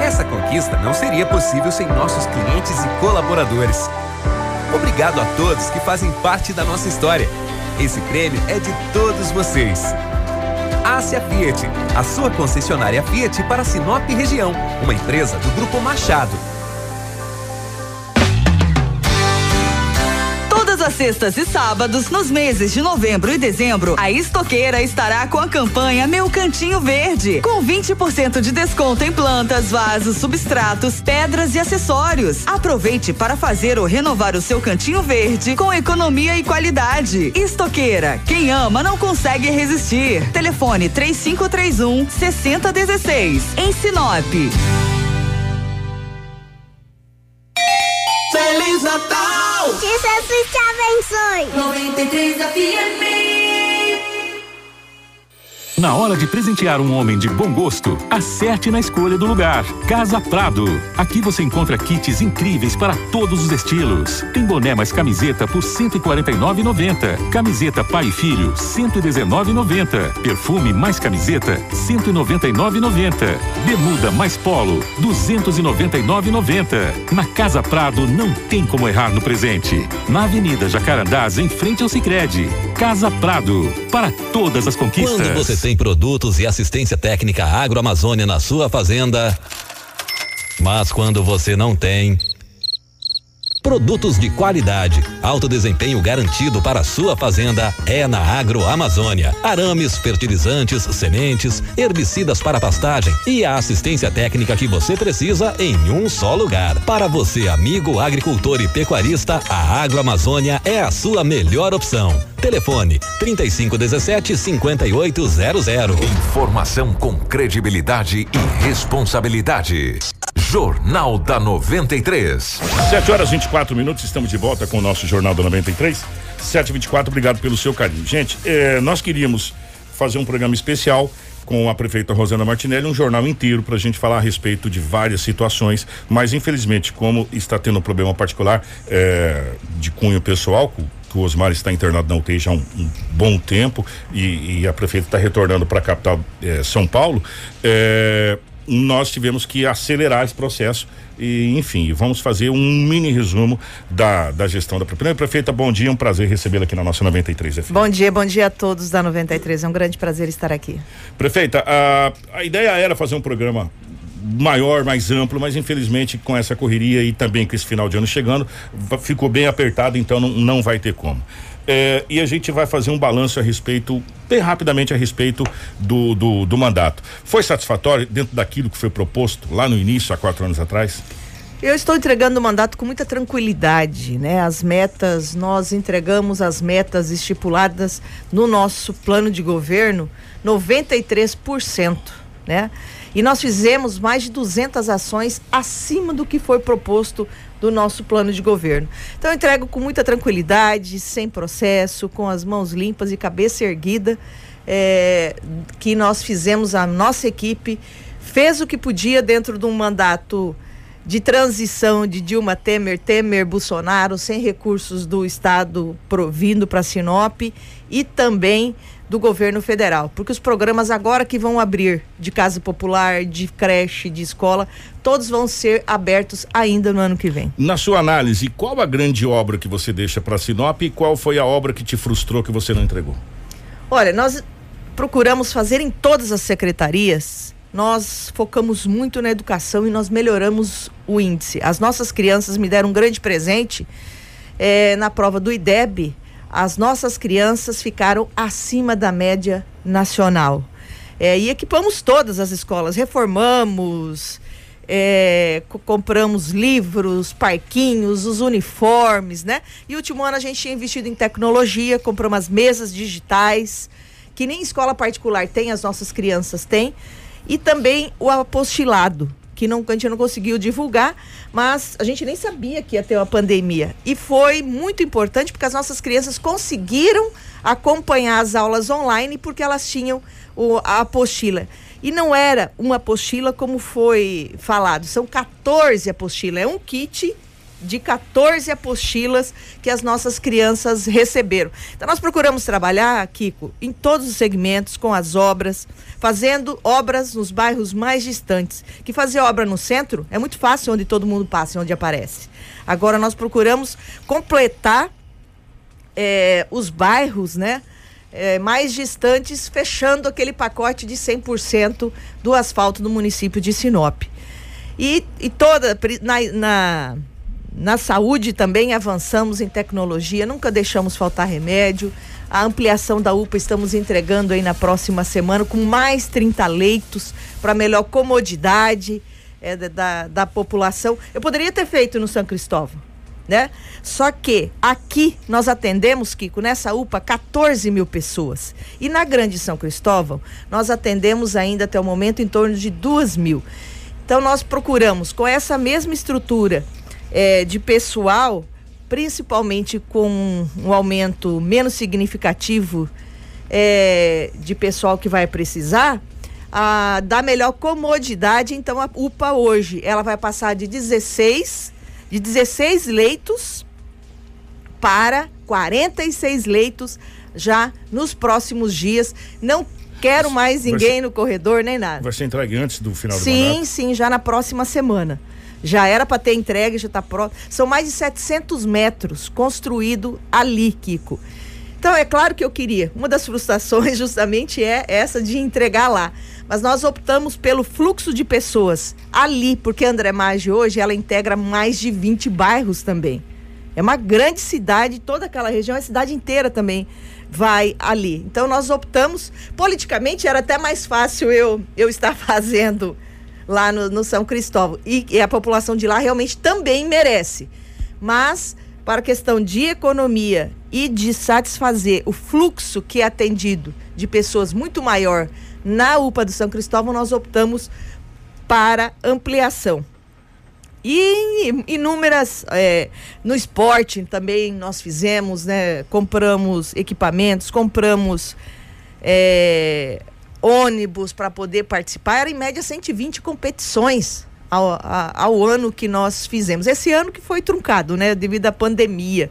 [0.00, 3.88] Essa conquista não seria possível sem nossos clientes e colaboradores.
[4.74, 7.28] Obrigado a todos que fazem parte da nossa história.
[7.78, 9.94] Esse prêmio é de todos vocês.
[10.84, 11.62] Ásia Fiat,
[11.96, 14.52] a sua concessionária Fiat para Sinop região,
[14.82, 16.51] uma empresa do Grupo Machado.
[21.02, 26.06] Sextas e sábados, nos meses de novembro e dezembro, a Estoqueira estará com a campanha
[26.06, 32.46] Meu Cantinho Verde, com 20% de desconto em plantas, vasos, substratos, pedras e acessórios.
[32.46, 37.32] Aproveite para fazer ou renovar o seu cantinho verde com economia e qualidade.
[37.34, 40.30] Estoqueira, quem ama não consegue resistir.
[40.30, 43.42] Telefone 3531 6016.
[43.56, 44.24] Em Sinop.
[48.32, 49.21] Feliz Natal!
[49.82, 51.50] Jesus te abençoe!
[51.56, 53.31] 93 FM.
[55.78, 59.64] Na hora de presentear um homem de bom gosto, acerte na escolha do lugar.
[59.88, 60.66] Casa Prado.
[60.98, 64.22] Aqui você encontra kits incríveis para todos os estilos.
[64.34, 67.30] Tem boné mais camiseta por R$ 149,90.
[67.30, 70.12] Camiseta pai e filho, R$ 119,90.
[70.22, 73.38] Perfume mais camiseta, R$ 199,90.
[73.64, 77.12] Bermuda mais polo, R$ 299,90.
[77.12, 79.88] Na Casa Prado não tem como errar no presente.
[80.06, 82.50] Na Avenida Jacarandás, em frente ao Sicredi.
[82.82, 83.72] Casa Prado.
[83.92, 85.28] Para todas as conquistas.
[85.28, 89.38] Quando você tem produtos e assistência técnica agroamazônia na sua fazenda,
[90.58, 92.18] mas quando você não tem.
[93.62, 99.32] Produtos de qualidade, alto desempenho garantido para a sua fazenda é na Agroamazônia.
[99.40, 106.08] Arames, fertilizantes, sementes, herbicidas para pastagem e a assistência técnica que você precisa em um
[106.08, 106.80] só lugar.
[106.84, 112.20] Para você, amigo agricultor e pecuarista, a Agroamazônia é a sua melhor opção.
[112.40, 116.00] Telefone 3517 5800.
[116.00, 120.00] Informação com credibilidade e responsabilidade.
[120.52, 122.60] Jornal da 93.
[122.90, 126.04] 7 horas 24 minutos, estamos de volta com o nosso Jornal da 93.
[126.36, 128.04] 724, obrigado pelo seu carinho.
[128.04, 129.54] Gente, eh, nós queríamos
[129.94, 131.10] fazer um programa especial
[131.46, 134.78] com a prefeita Rosana Martinelli, um jornal inteiro para a gente falar a respeito de
[134.78, 140.70] várias situações, mas infelizmente, como está tendo um problema particular eh, de cunho pessoal,
[141.10, 144.68] que o Osmar está internado na UTI já há um, um bom tempo e, e
[144.68, 147.22] a prefeita está retornando para a capital eh, São Paulo,
[147.64, 148.36] eh,
[148.66, 150.86] nós tivemos que acelerar esse processo
[151.18, 153.58] e, enfim, vamos fazer um mini resumo
[153.90, 155.14] da, da gestão da prefeita.
[155.14, 157.70] Prefeita, bom dia, um prazer recebê-la aqui na nossa 93 FM.
[157.70, 159.64] Bom dia, bom dia a todos da 93.
[159.64, 160.80] É um grande prazer estar aqui.
[161.18, 163.70] Prefeita, a, a ideia era fazer um programa
[164.22, 168.06] maior, mais amplo, mas infelizmente com essa correria e também com esse final de ano
[168.06, 168.46] chegando,
[169.00, 171.20] ficou bem apertado, então não, não vai ter como.
[171.66, 175.44] É, e a gente vai fazer um balanço a respeito, bem rapidamente a respeito
[175.78, 177.02] do, do, do mandato.
[177.24, 181.02] Foi satisfatório dentro daquilo que foi proposto lá no início, há quatro anos atrás?
[181.62, 184.40] Eu estou entregando o mandato com muita tranquilidade, né?
[184.40, 188.02] As metas, nós entregamos as metas estipuladas
[188.32, 190.10] no nosso plano de governo,
[190.44, 191.98] 93%,
[192.48, 192.68] né?
[193.14, 197.28] E nós fizemos mais de 200 ações acima do que foi proposto
[197.60, 198.88] do nosso plano de governo.
[199.18, 204.18] Então eu entrego com muita tranquilidade, sem processo, com as mãos limpas e cabeça erguida,
[204.66, 205.36] é,
[205.78, 207.78] que nós fizemos a nossa equipe
[208.20, 210.56] fez o que podia dentro de um mandato
[211.04, 217.42] de transição de Dilma Temer, Temer, Bolsonaro, sem recursos do Estado provindo para Sinop
[217.90, 218.74] e também
[219.12, 220.10] do governo federal.
[220.14, 224.66] Porque os programas agora que vão abrir de casa popular, de creche, de escola,
[225.02, 227.52] todos vão ser abertos ainda no ano que vem.
[227.58, 231.38] Na sua análise, qual a grande obra que você deixa para Sinop e qual foi
[231.38, 233.14] a obra que te frustrou que você não entregou?
[233.90, 234.42] Olha, nós
[234.96, 241.20] procuramos fazer em todas as secretarias, nós focamos muito na educação e nós melhoramos o
[241.20, 241.60] índice.
[241.62, 243.86] As nossas crianças me deram um grande presente
[244.58, 246.16] eh, na prova do IDEB.
[246.52, 250.62] As nossas crianças ficaram acima da média nacional.
[251.18, 254.38] Eh, e equipamos todas as escolas, reformamos,
[254.86, 259.62] é, co- compramos livros, parquinhos, os uniformes, né?
[259.88, 263.88] E último ano a gente tinha investido em tecnologia, compramos as mesas digitais,
[264.34, 266.94] que nem escola particular tem, as nossas crianças têm,
[267.48, 269.32] e também o apostilado,
[269.62, 271.14] que não, a gente não conseguiu divulgar,
[271.52, 273.94] mas a gente nem sabia que ia ter uma pandemia.
[274.04, 277.30] E foi muito importante porque as nossas crianças conseguiram
[277.62, 280.20] acompanhar as aulas online porque elas tinham
[280.56, 281.68] o- a apostila.
[282.02, 286.64] E não era uma apostila como foi falado, são 14 apostilas.
[286.64, 287.32] É um kit
[287.82, 291.70] de 14 apostilas que as nossas crianças receberam.
[291.94, 295.86] Então nós procuramos trabalhar, Kiko, em todos os segmentos com as obras,
[296.18, 298.84] fazendo obras nos bairros mais distantes.
[299.04, 302.48] Que fazer obra no centro é muito fácil onde todo mundo passa, onde aparece.
[302.86, 305.10] Agora nós procuramos completar
[306.16, 307.82] eh, os bairros, né?
[308.32, 312.10] eh, mais distantes, fechando aquele pacote de 100%
[312.42, 314.22] do asfalto do município de Sinop.
[314.98, 317.16] E, e toda na, na,
[317.76, 322.12] na saúde também avançamos em tecnologia, nunca deixamos faltar remédio.
[322.50, 327.72] A ampliação da UPA estamos entregando aí na próxima semana com mais 30 leitos para
[327.72, 329.22] melhor comodidade
[329.78, 331.16] da- da, da população.
[331.32, 333.00] Eu poderia ter feito no São Cristóvão,
[333.48, 333.70] né?
[334.02, 338.74] Só que aqui nós atendemos, Kiko, nessa UPA, 14 mil pessoas.
[339.00, 343.36] E na Grande São Cristóvão, nós atendemos ainda até o momento em torno de 2
[343.36, 343.62] mil.
[344.26, 346.84] Então nós procuramos, com essa mesma estrutura
[347.32, 348.64] eh, de pessoal,
[349.08, 353.08] principalmente com um aumento menos significativo
[353.70, 356.20] eh, de pessoal que vai precisar,
[356.70, 358.74] a, dar melhor comodidade.
[358.74, 361.92] Então a UPA hoje ela vai passar de 16,
[362.30, 363.84] de 16 leitos
[365.00, 367.18] para 46 leitos
[367.54, 369.34] já nos próximos dias.
[369.60, 369.84] Não
[370.20, 372.22] quero mais ninguém ser- no corredor nem nada.
[372.22, 375.40] Vai ser entregue antes do final do Sim, sim, já na próxima semana.
[375.82, 377.54] Já era para ter entregue, já está pronto.
[377.68, 381.38] São mais de 700 metros construído ali, Kiko.
[381.98, 383.12] Então, é claro que eu queria.
[383.14, 386.32] Uma das frustrações justamente é essa de entregar lá.
[386.68, 391.98] Mas nós optamos pelo fluxo de pessoas ali, porque André Maggi hoje ela integra mais
[391.98, 393.42] de 20 bairros também.
[393.94, 397.06] É uma grande cidade, toda aquela região, a cidade inteira também
[397.50, 398.36] vai ali.
[398.36, 403.16] Então nós optamos, politicamente era até mais fácil eu, eu estar fazendo
[403.66, 404.98] lá no, no São Cristóvão.
[405.04, 407.68] E, e a população de lá realmente também merece.
[408.20, 414.72] Mas, para questão de economia e de satisfazer o fluxo que é atendido de pessoas
[414.72, 415.48] muito maior
[415.84, 417.90] na UPA do São Cristóvão, nós optamos
[418.68, 420.04] para ampliação.
[421.04, 422.64] E inúmeras.
[422.70, 423.10] é,
[423.42, 426.04] no esporte também nós fizemos, né?
[426.04, 428.56] Compramos equipamentos, compramos
[429.20, 430.22] é,
[430.62, 432.38] ônibus para poder participar.
[432.38, 434.98] Era em média 120 competições ao,
[435.34, 436.86] ao ano que nós fizemos.
[436.86, 438.34] Esse ano que foi truncado, né?
[438.34, 439.50] Devido à pandemia.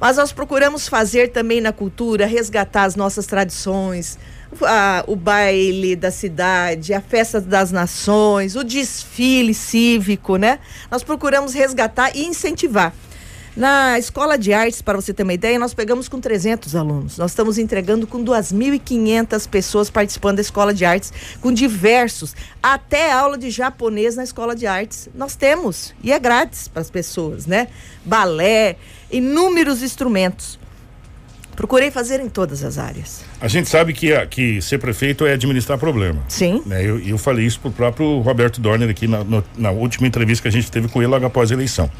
[0.00, 4.18] Mas nós procuramos fazer também na cultura, resgatar as nossas tradições,
[4.62, 10.58] a- o baile da cidade, a festa das nações, o desfile cívico, né?
[10.90, 12.92] Nós procuramos resgatar e incentivar.
[13.56, 17.16] Na escola de artes, para você ter uma ideia, nós pegamos com 300 alunos.
[17.16, 23.38] Nós estamos entregando com 2.500 pessoas participando da escola de artes, com diversos, até aula
[23.38, 25.08] de japonês na escola de artes.
[25.14, 27.68] Nós temos, e é grátis para as pessoas, né?
[28.04, 28.76] Balé,
[29.10, 30.58] inúmeros instrumentos.
[31.56, 33.24] Procurei fazer em todas as áreas.
[33.40, 36.22] A gente sabe que, a- que ser prefeito é administrar problema.
[36.28, 36.62] Sim.
[36.66, 36.84] Né?
[36.84, 40.48] Eu, eu falei isso pro próprio Roberto Dorner aqui na, no- na última entrevista que
[40.48, 41.90] a gente teve com ele logo após a eleição.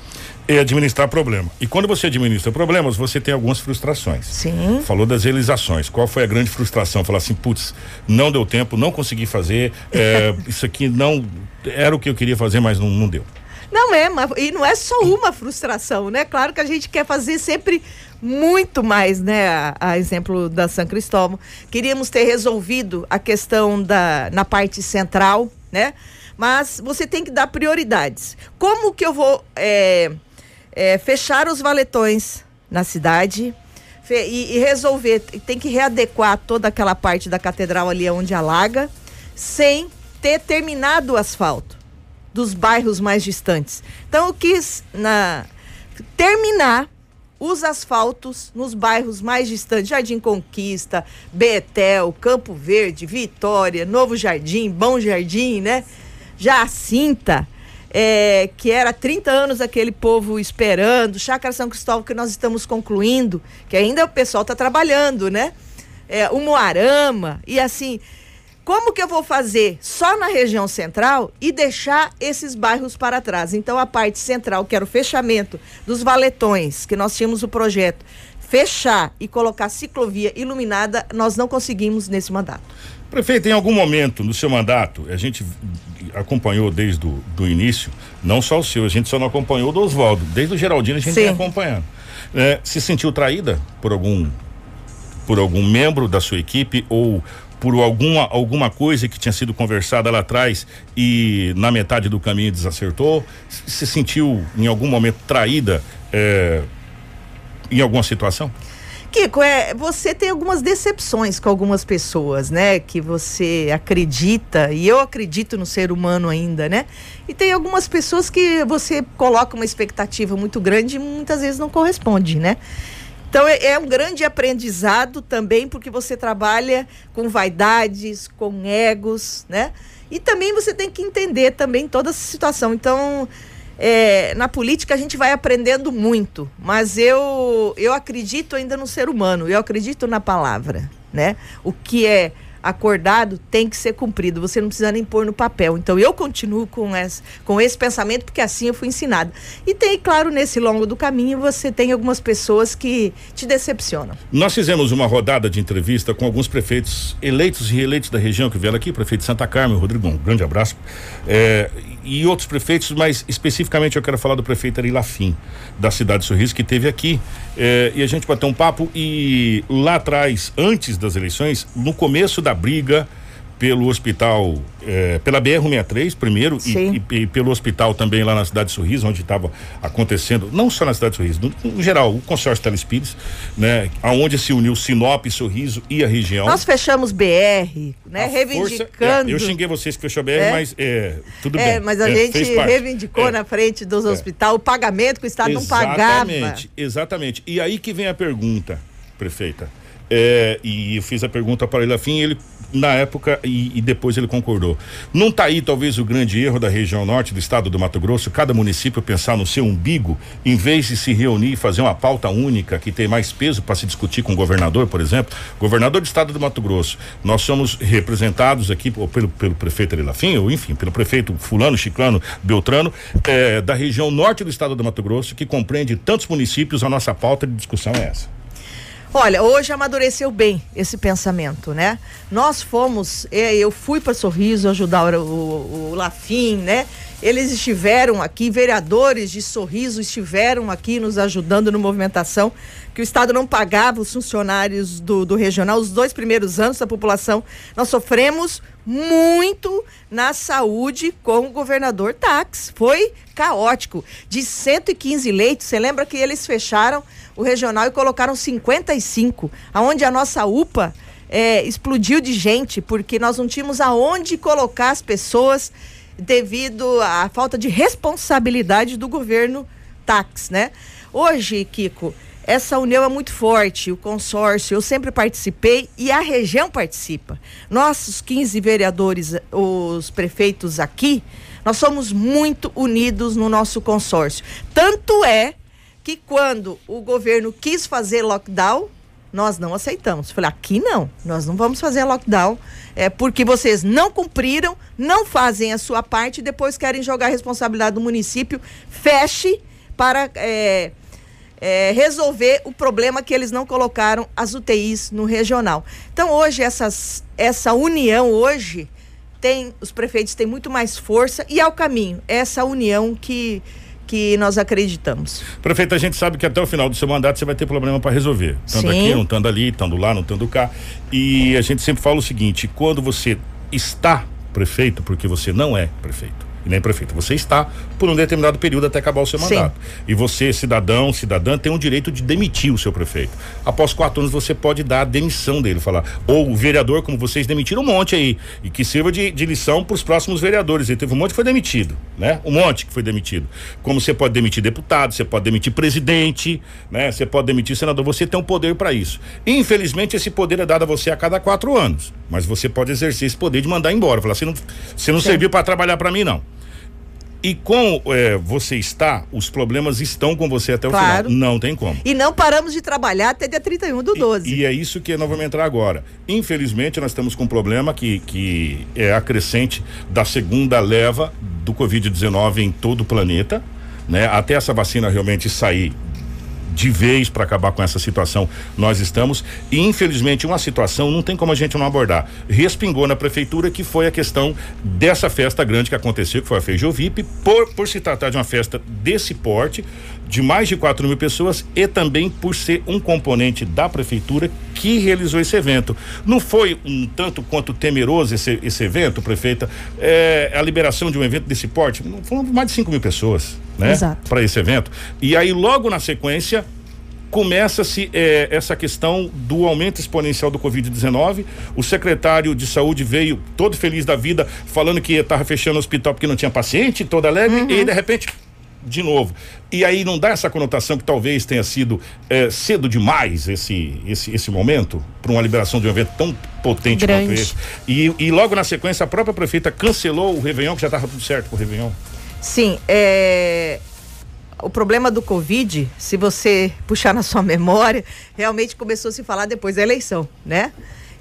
[0.47, 1.51] É administrar problema.
[1.61, 4.27] E quando você administra problemas, você tem algumas frustrações.
[4.27, 4.81] Sim.
[4.85, 5.89] Falou das realizações.
[5.89, 7.03] Qual foi a grande frustração?
[7.03, 7.75] Falar assim, putz,
[8.07, 11.25] não deu tempo, não consegui fazer, é, isso aqui não
[11.65, 13.25] era o que eu queria fazer, mas não, não deu.
[13.73, 16.25] Não é, mas, e não é só uma frustração, né?
[16.25, 17.83] Claro que a gente quer fazer sempre
[18.21, 19.49] muito mais, né?
[19.49, 21.39] A, a exemplo da São Cristóvão.
[21.71, 25.95] Queríamos ter resolvido a questão da na parte central, né?
[26.37, 28.37] Mas você tem que dar prioridades.
[28.59, 30.13] Como que eu vou é,
[30.73, 33.55] é, fechar os valetões na cidade?
[34.09, 38.89] E, e resolver, tem que readequar toda aquela parte da catedral ali onde alaga,
[39.35, 39.89] sem
[40.23, 41.77] ter terminado o asfalto
[42.33, 43.83] dos bairros mais distantes.
[44.09, 45.45] Então eu quis na,
[46.17, 46.89] terminar
[47.39, 54.99] os asfaltos nos bairros mais distantes, Jardim Conquista, Betel, Campo Verde, Vitória, Novo Jardim, Bom
[54.99, 55.85] Jardim, né?
[56.39, 57.47] Jacinta,
[57.91, 62.67] é, que era há 30 anos aquele povo esperando, Chácara São Cristóvão que nós estamos
[62.67, 65.53] concluindo, que ainda o pessoal está trabalhando, né?
[66.09, 68.01] É, o Moarama, e assim,
[68.67, 73.55] Como que eu vou fazer só na região central e deixar esses bairros para trás?
[73.55, 78.05] Então, a parte central, que era o fechamento dos valetões, que nós tínhamos o projeto,
[78.41, 82.63] fechar e colocar ciclovia iluminada, nós não conseguimos nesse mandato.
[83.09, 85.47] Prefeito, em algum momento no seu mandato, a gente
[86.13, 89.73] acompanhou desde o do início, não só o seu, a gente só não acompanhou o
[89.73, 90.25] do Oswaldo.
[90.35, 91.85] Desde o Geraldino a gente vem acompanhando.
[92.35, 94.29] É, se sentiu traída por algum
[95.27, 97.23] por algum membro da sua equipe ou
[97.61, 102.53] por alguma, alguma coisa que tinha sido conversada lá atrás e na metade do caminho
[102.53, 103.25] desacertou?
[103.49, 105.83] Se sentiu em algum momento traída
[106.13, 106.63] é,
[107.71, 108.51] em alguma situação?
[109.11, 112.79] Kiko, é, você tem algumas decepções com algumas pessoas, né?
[112.79, 116.85] Que você acredita, e eu acredito no ser humano ainda, né?
[117.27, 121.71] E tem algumas pessoas que você coloca uma expectativa muito grande e muitas vezes não
[121.71, 122.59] corresponde, né?
[123.37, 129.75] Então é, é um grande aprendizado também, porque você trabalha com vaidades, com egos, né?
[130.11, 132.73] E também você tem que entender também toda essa situação.
[132.73, 133.29] Então,
[133.79, 139.07] é, na política a gente vai aprendendo muito, mas eu, eu acredito ainda no ser
[139.07, 141.37] humano, eu acredito na palavra, né?
[141.63, 142.33] O que é
[142.69, 145.79] acordado tem que ser cumprido, você não precisa nem pôr no papel.
[145.79, 149.33] Então eu continuo com esse, com esse pensamento, porque assim eu fui ensinada.
[149.67, 154.17] E tem, claro, nesse longo do caminho, você tem algumas pessoas que te decepcionam.
[154.33, 158.59] Nós fizemos uma rodada de entrevista com alguns prefeitos eleitos e reeleitos da região que
[158.59, 160.77] vieram aqui, prefeito de Santa Carmen, Rodrigo, um grande abraço.
[161.27, 161.71] É,
[162.07, 165.37] e outros prefeitos, mas especificamente eu quero falar do prefeito Ari Lafim,
[165.79, 167.21] da cidade de Sorriso, que teve aqui.
[167.57, 172.41] É, e a gente bateu um papo e lá atrás, antes das eleições, no começo
[172.41, 173.09] da briga
[173.59, 174.55] pelo hospital,
[174.87, 179.07] eh, pela BR-63 primeiro e, e- e pelo hospital também lá na cidade de Sorriso,
[179.09, 179.51] onde estava
[179.83, 183.17] acontecendo, não só na cidade de Sorriso, no, no geral, o consórcio Telespires,
[183.57, 186.45] né, aonde se uniu Sinop, Sorriso e a região.
[186.45, 188.25] Nós fechamos BR, né?
[188.25, 189.31] Força- reivindicando.
[189.31, 190.51] é, eu xinguei vocês que fechou a BR, É?
[190.51, 191.81] mas é, tudo é, bem.
[191.81, 193.31] mas a É, gente reivindicou É.
[193.33, 196.31] na frente dos hospitais o pagamento que o Estado não pagava.
[196.31, 197.43] Exatamente, exatamente.
[197.47, 198.79] E aí que vem a pergunta,
[199.19, 199.71] prefeita.
[200.11, 202.39] É, e eu fiz a pergunta para ele afim, ele
[202.73, 204.77] na época e, e depois ele concordou.
[205.13, 208.31] Não está aí talvez o grande erro da região norte do estado do Mato Grosso,
[208.31, 212.29] cada município pensar no seu umbigo, em vez de se reunir e fazer uma pauta
[212.29, 216.05] única que tem mais peso para se discutir com o governador, por exemplo, governador do
[216.05, 216.99] estado do Mato Grosso.
[217.23, 222.21] Nós somos representados aqui ou pelo, pelo prefeito Elafim, ou enfim, pelo prefeito fulano, chiclano,
[222.43, 222.93] beltrano,
[223.25, 227.15] é, da região norte do estado do Mato Grosso, que compreende tantos municípios, a nossa
[227.15, 228.36] pauta de discussão é essa.
[229.19, 231.99] Olha, hoje amadureceu bem esse pensamento, né?
[232.31, 236.87] Nós fomos, eh, eu fui para Sorriso ajudar o, o, o Lafim, né?
[237.23, 242.53] Eles estiveram aqui, vereadores de Sorriso estiveram aqui nos ajudando no movimentação,
[242.95, 246.87] que o Estado não pagava os funcionários do, do regional os dois primeiros anos da
[246.87, 247.43] população.
[247.75, 252.71] Nós sofremos muito na saúde com o governador Tax.
[252.75, 254.05] Foi caótico.
[254.29, 257.03] De 115 leitos, você lembra que eles fecharam
[257.35, 260.95] o regional e colocaram 55, aonde a nossa UPA
[261.29, 265.73] é, explodiu de gente, porque nós não tínhamos aonde colocar as pessoas
[266.19, 269.67] devido à falta de responsabilidade do governo
[270.05, 270.71] Tax, né?
[271.13, 272.15] Hoje, Kiko,
[272.47, 277.41] essa união é muito forte, o consórcio, eu sempre participei e a região participa.
[277.69, 281.23] Nossos 15 vereadores, os prefeitos aqui,
[281.65, 284.45] nós somos muito unidos no nosso consórcio.
[284.73, 285.55] Tanto é
[286.05, 288.89] que quando o governo quis fazer lockdown,
[289.33, 290.31] nós não aceitamos.
[290.31, 292.59] Falei, aqui não, nós não vamos fazer lockdown,
[292.95, 297.31] é porque vocês não cumpriram, não fazem a sua parte e depois querem jogar a
[297.31, 298.61] responsabilidade do município.
[298.89, 299.61] Feche
[299.97, 300.91] para é,
[301.61, 305.85] é, resolver o problema que eles não colocaram as UTIs no regional.
[306.13, 308.89] Então hoje essas, essa união hoje
[309.41, 313.63] tem os prefeitos têm muito mais força e é o caminho, essa união que
[314.07, 315.43] que nós acreditamos.
[315.61, 317.99] Prefeito, a gente sabe que até o final do seu mandato você vai ter problema
[317.99, 318.57] para resolver.
[318.71, 319.01] Tanto Sim.
[319.01, 320.71] aqui, não estando ali, estando lá, não estando cá.
[321.13, 323.37] E a gente sempre fala o seguinte: quando você
[323.73, 326.47] está prefeito, porque você não é prefeito.
[326.65, 327.69] E nem prefeito, você está
[327.99, 329.55] por um determinado período até acabar o seu Sim.
[329.55, 329.81] mandato.
[330.07, 333.33] E você, cidadão, cidadã, tem o direito de demitir o seu prefeito.
[333.65, 336.05] Após quatro anos, você pode dar a demissão dele, falar.
[336.27, 338.37] Ou o vereador, como vocês demitiram um monte aí.
[338.63, 340.89] E que sirva de, de lição para os próximos vereadores.
[340.89, 342.41] E teve um monte que foi demitido, né?
[342.45, 343.47] Um monte que foi demitido.
[343.83, 347.11] Como você pode demitir deputado, você pode demitir presidente, né?
[347.11, 349.21] Você pode demitir senador, você tem um poder para isso.
[349.47, 352.13] Infelizmente, esse poder é dado a você a cada quatro anos.
[352.29, 354.21] Mas você pode exercer esse poder de mandar embora.
[354.21, 354.55] Falar, você não,
[354.97, 355.29] você não Sim.
[355.29, 356.43] serviu para trabalhar para mim, não.
[357.43, 361.29] E com é, você está, os problemas estão com você até o Claro.
[361.29, 361.53] final.
[361.53, 362.01] Não tem como.
[362.05, 364.53] E não paramos de trabalhar até dia 31 do 12.
[364.53, 366.05] E é isso que nós vamos entrar agora.
[366.27, 371.33] Infelizmente, nós estamos com um problema que, que é a crescente da segunda leva
[371.65, 373.63] do Covid-19 em todo o planeta.
[374.09, 374.27] Né?
[374.27, 375.93] Até essa vacina realmente sair
[376.77, 378.47] de vez para acabar com essa situação,
[378.77, 379.43] nós estamos.
[379.73, 382.29] E infelizmente, uma situação não tem como a gente não abordar.
[382.49, 384.55] Respingou na prefeitura que foi a questão
[384.85, 388.45] dessa festa grande que aconteceu, que foi a Feijovip, por, por se tratar de uma
[388.45, 389.83] festa desse porte,
[390.29, 394.99] de mais de 4 mil pessoas e também por ser um componente da prefeitura que
[394.99, 395.97] realizou esse evento.
[396.27, 399.71] Não foi um tanto quanto temeroso esse, esse evento, prefeita?
[399.99, 402.03] É, a liberação de um evento desse porte?
[402.25, 403.93] Foram mais de 5 mil pessoas, né?
[403.93, 404.29] Exato.
[404.29, 404.91] Para esse evento.
[405.21, 406.65] E aí, logo na sequência,
[407.31, 411.45] começa-se eh, essa questão do aumento exponencial do Covid-19.
[411.75, 416.15] O secretário de saúde veio todo feliz da vida, falando que estava fechando o hospital
[416.15, 418.29] porque não tinha paciente, todo alegre, e de repente.
[418.89, 419.35] De novo.
[419.73, 422.01] E aí não dá essa conotação que talvez tenha sido
[422.31, 427.05] eh, cedo demais esse, esse, esse momento para uma liberação de um evento tão potente
[427.05, 427.27] Grande.
[427.27, 427.55] quanto esse.
[427.89, 431.21] E, e logo na sequência a própria prefeita cancelou o Réveillon, que já estava tudo
[431.21, 431.91] certo com o Réveillon.
[432.41, 433.81] Sim, é.
[434.63, 438.05] O problema do Covid, se você puxar na sua memória,
[438.37, 440.73] realmente começou a se falar depois da eleição, né?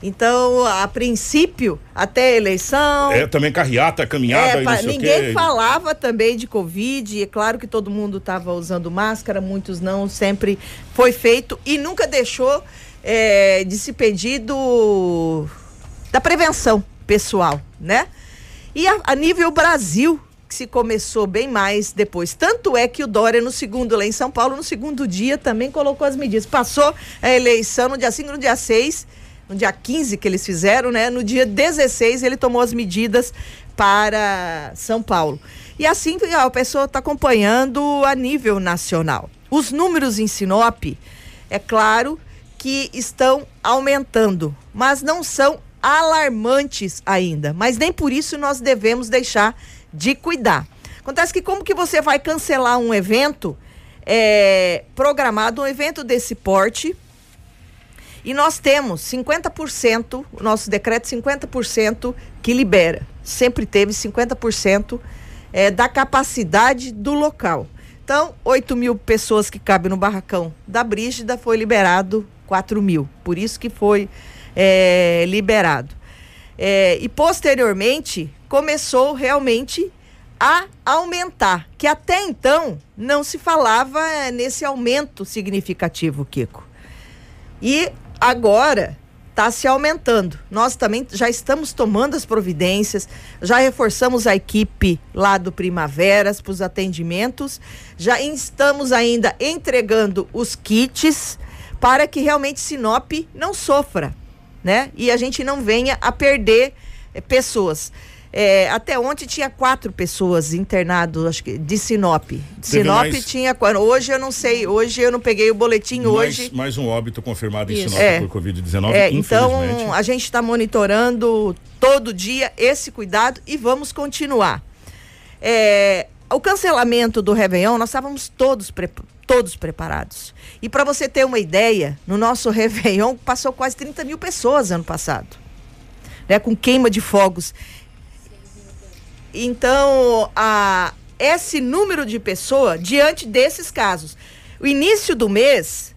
[0.02, 3.12] Então, a princípio, até a eleição.
[3.12, 5.34] É, também carreata, caminhada É, e não sei o ninguém quê.
[5.34, 7.24] falava também de Covid.
[7.24, 10.60] É claro que todo mundo estava usando máscara, muitos não, sempre
[10.94, 12.64] foi feito e nunca deixou
[13.04, 15.48] é, de se pedir do,
[16.12, 18.08] da prevenção pessoal, né?
[18.76, 20.20] E a, a nível Brasil,
[20.56, 22.34] se começou bem mais depois.
[22.34, 25.70] Tanto é que o Dória, no segundo, lá em São Paulo, no segundo dia, também
[25.70, 26.46] colocou as medidas.
[26.46, 29.06] Passou a eleição no dia 5, no dia 6,
[29.50, 31.10] no dia 15 que eles fizeram, né?
[31.10, 33.34] No dia 16, ele tomou as medidas
[33.76, 35.40] para São Paulo.
[35.78, 39.30] E assim a pessoa está acompanhando a nível nacional.
[39.52, 40.86] Os números em Sinop,
[41.50, 42.18] é claro
[42.58, 47.54] que estão aumentando, mas não são alarmantes ainda.
[47.54, 49.56] Mas nem por isso nós devemos deixar
[49.96, 50.68] de cuidar.
[51.00, 53.58] Acontece que como que você vai cancelar um evento
[54.06, 56.96] é, programado, um evento desse porte,
[58.24, 63.06] e nós temos 50%, o nosso decreto 50% que libera.
[63.24, 65.00] Sempre teve 50%
[65.54, 67.68] é, da capacidade do local.
[68.04, 73.08] Então, 8 mil pessoas que cabem no barracão da Brígida foi liberado 4 mil.
[73.24, 74.10] Por isso que foi
[74.56, 75.94] é, liberado.
[76.58, 79.92] É, e posteriormente começou realmente
[80.40, 86.64] a aumentar, que até então não se falava é, nesse aumento significativo, Kiko.
[87.62, 88.98] E agora
[89.36, 90.40] está se aumentando.
[90.50, 93.08] Nós também já estamos tomando as providências,
[93.42, 97.60] já reforçamos a equipe lá do Primaveras para os atendimentos,
[97.98, 101.38] já estamos ainda entregando os kits
[101.82, 104.16] para que realmente Sinop não sofra,
[104.64, 104.90] né?
[104.96, 106.74] E a gente não venha a perder
[107.14, 107.92] eh, pessoas.
[108.38, 112.32] É, até ontem tinha quatro pessoas internadas, acho que, de Sinop.
[112.32, 113.56] De Sinop mais- tinha.
[113.80, 116.42] Hoje eu não sei, hoje eu não peguei o boletim hoje.
[116.42, 117.90] Mais, mais um óbito confirmado em Isso.
[117.96, 118.20] Sinop É.
[118.20, 124.62] por Covid-19, É, então a gente está monitorando todo dia esse cuidado e vamos continuar.
[125.42, 128.90] É, o cancelamento do Réveillon, nós estávamos todos, pre-
[129.26, 130.34] todos preparados.
[130.62, 134.84] E para você ter uma ideia, no nosso Réveillon passou quase 30 mil pessoas ano
[134.84, 135.38] passado,
[136.28, 137.54] né, com queima de fogos.
[139.36, 144.16] Então, a, esse número de pessoas, diante desses casos,
[144.60, 145.94] o início do mês,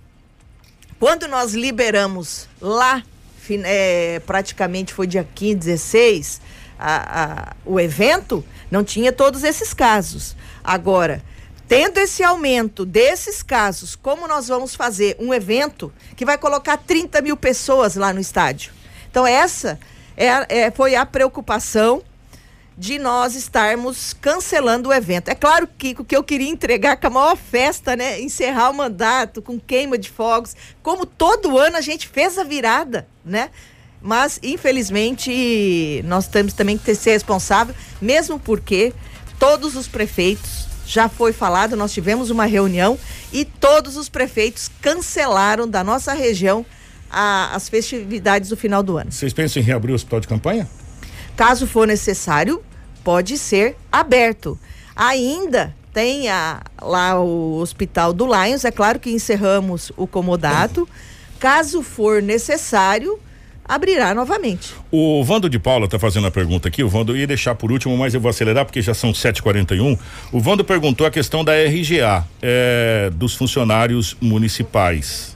[0.98, 3.02] quando nós liberamos lá,
[3.64, 6.40] é, praticamente foi dia 15, 16,
[6.78, 10.36] a- a- o evento, não tinha todos esses casos.
[10.62, 11.22] Agora,
[11.68, 17.20] tendo esse aumento desses casos, como nós vamos fazer um evento que vai colocar 30
[17.22, 18.72] mil pessoas lá no estádio?
[19.10, 19.78] Então, essa
[20.16, 22.02] é, é- foi a preocupação
[22.78, 25.28] de nós estarmos cancelando o evento.
[25.28, 28.20] É claro que o que eu queria entregar com a maior festa, né?
[28.20, 33.08] Encerrar o mandato com queima de fogos, como todo ano a gente fez a virada,
[33.24, 33.50] né?
[34.00, 38.92] Mas, infelizmente, nós temos também que ser responsável, mesmo porque
[39.40, 42.96] todos os prefeitos, já foi falado, nós tivemos uma reunião
[43.32, 46.64] e todos os prefeitos cancelaram da nossa região
[47.10, 49.10] a- as festividades do final do ano.
[49.10, 50.68] Vocês pensam em reabrir o hospital de campanha?
[51.36, 52.62] Caso for necessário,
[53.08, 54.58] pode ser aberto.
[54.94, 60.86] Ainda tem a- lá o Hospital do Lions, é claro que encerramos o comodato.
[61.40, 63.18] Caso for necessário,
[63.64, 64.74] abrirá novamente.
[64.92, 66.84] O Vando de Paula está fazendo a pergunta aqui.
[66.84, 69.98] O Vando ia deixar por último, mas eu vou acelerar porque já são 7h41.
[70.30, 75.34] O Vando perguntou a questão da RGA, é, dos funcionários municipais.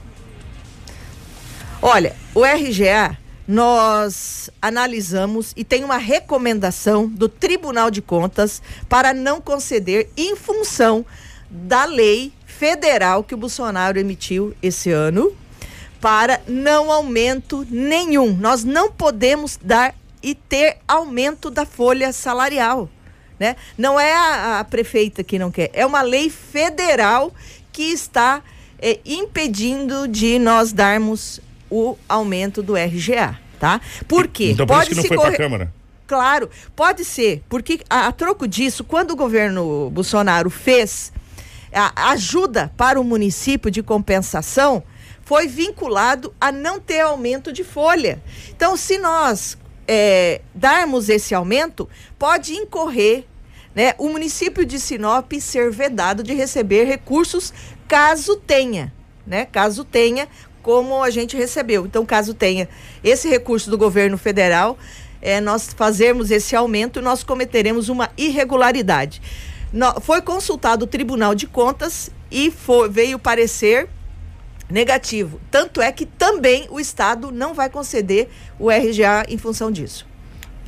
[1.81, 3.17] Olha, o RGA
[3.47, 11.05] nós analisamos e tem uma recomendação do Tribunal de Contas para não conceder em função
[11.49, 15.35] da lei federal que o Bolsonaro emitiu esse ano
[15.99, 18.33] para não aumento nenhum.
[18.35, 22.89] Nós não podemos dar e ter aumento da folha salarial.
[23.39, 23.55] Né?
[23.77, 27.33] Não é a, a prefeita que não quer, é uma lei federal
[27.71, 28.41] que está
[28.79, 31.41] é, impedindo de nós darmos
[31.73, 33.81] o aumento do RGA, tá?
[34.07, 34.51] Por quê?
[34.51, 35.35] Então por pode isso que não foi corre...
[35.35, 35.73] para a Câmara.
[36.05, 41.11] Claro, pode ser, porque a, a, troco disso, quando o governo Bolsonaro fez
[41.73, 44.83] a ajuda para o município de compensação,
[45.23, 48.21] foi vinculado a não ter aumento de folha.
[48.49, 49.57] Então, se nós
[49.87, 53.25] é, darmos esse aumento, pode incorrer
[53.73, 57.51] né, o município de Sinop ser vedado de receber recursos
[57.87, 58.93] caso tenha,
[59.25, 59.45] né?
[59.45, 60.27] Caso tenha
[60.63, 61.85] como a gente recebeu.
[61.85, 62.67] Então, caso tenha
[63.03, 64.77] esse recurso do governo federal,
[65.21, 69.21] é, nós fazermos esse aumento, nós cometeremos uma irregularidade.
[69.71, 73.87] No, foi consultado o Tribunal de Contas e foi, veio parecer
[74.69, 75.39] negativo.
[75.51, 80.07] Tanto é que também o Estado não vai conceder o RGA em função disso.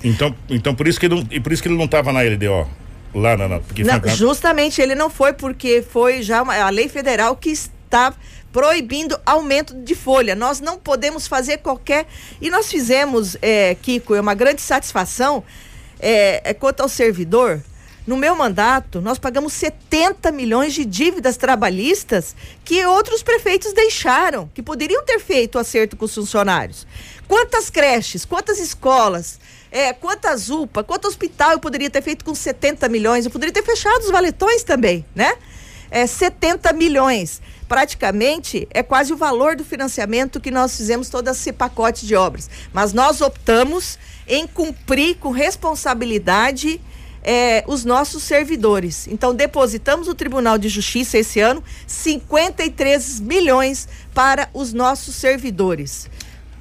[0.03, 2.67] Então, então por isso que ele, por isso que ele não estava na LDO.
[3.13, 6.89] Lá na, na porque não, justamente ele não foi porque foi já uma, a lei
[6.89, 8.13] federal que está
[8.55, 10.33] proibindo aumento de folha.
[10.33, 12.07] Nós não podemos fazer qualquer.
[12.39, 15.43] E nós fizemos, é, Kiko, é uma grande satisfação
[15.99, 17.61] é, é, quanto ao servidor.
[18.07, 22.33] No meu mandato, nós pagamos 70 milhões de dívidas trabalhistas
[22.63, 26.87] que outros prefeitos deixaram, que poderiam ter feito acerto com os funcionários.
[27.27, 29.37] Quantas creches, quantas escolas,
[29.69, 33.25] é, quantas UPA, quanto hospital eu poderia ter feito com 70 milhões?
[33.25, 35.35] Eu poderia ter fechado os valetões também, né?
[35.91, 41.51] É, 70 milhões praticamente é quase o valor do financiamento que nós fizemos todo esse
[41.51, 42.49] pacote de obras.
[42.73, 43.97] Mas nós optamos
[44.27, 46.81] em cumprir com responsabilidade
[47.23, 49.07] é, os nossos servidores.
[49.07, 56.07] Então, depositamos no Tribunal de Justiça esse ano 53 milhões para os nossos servidores.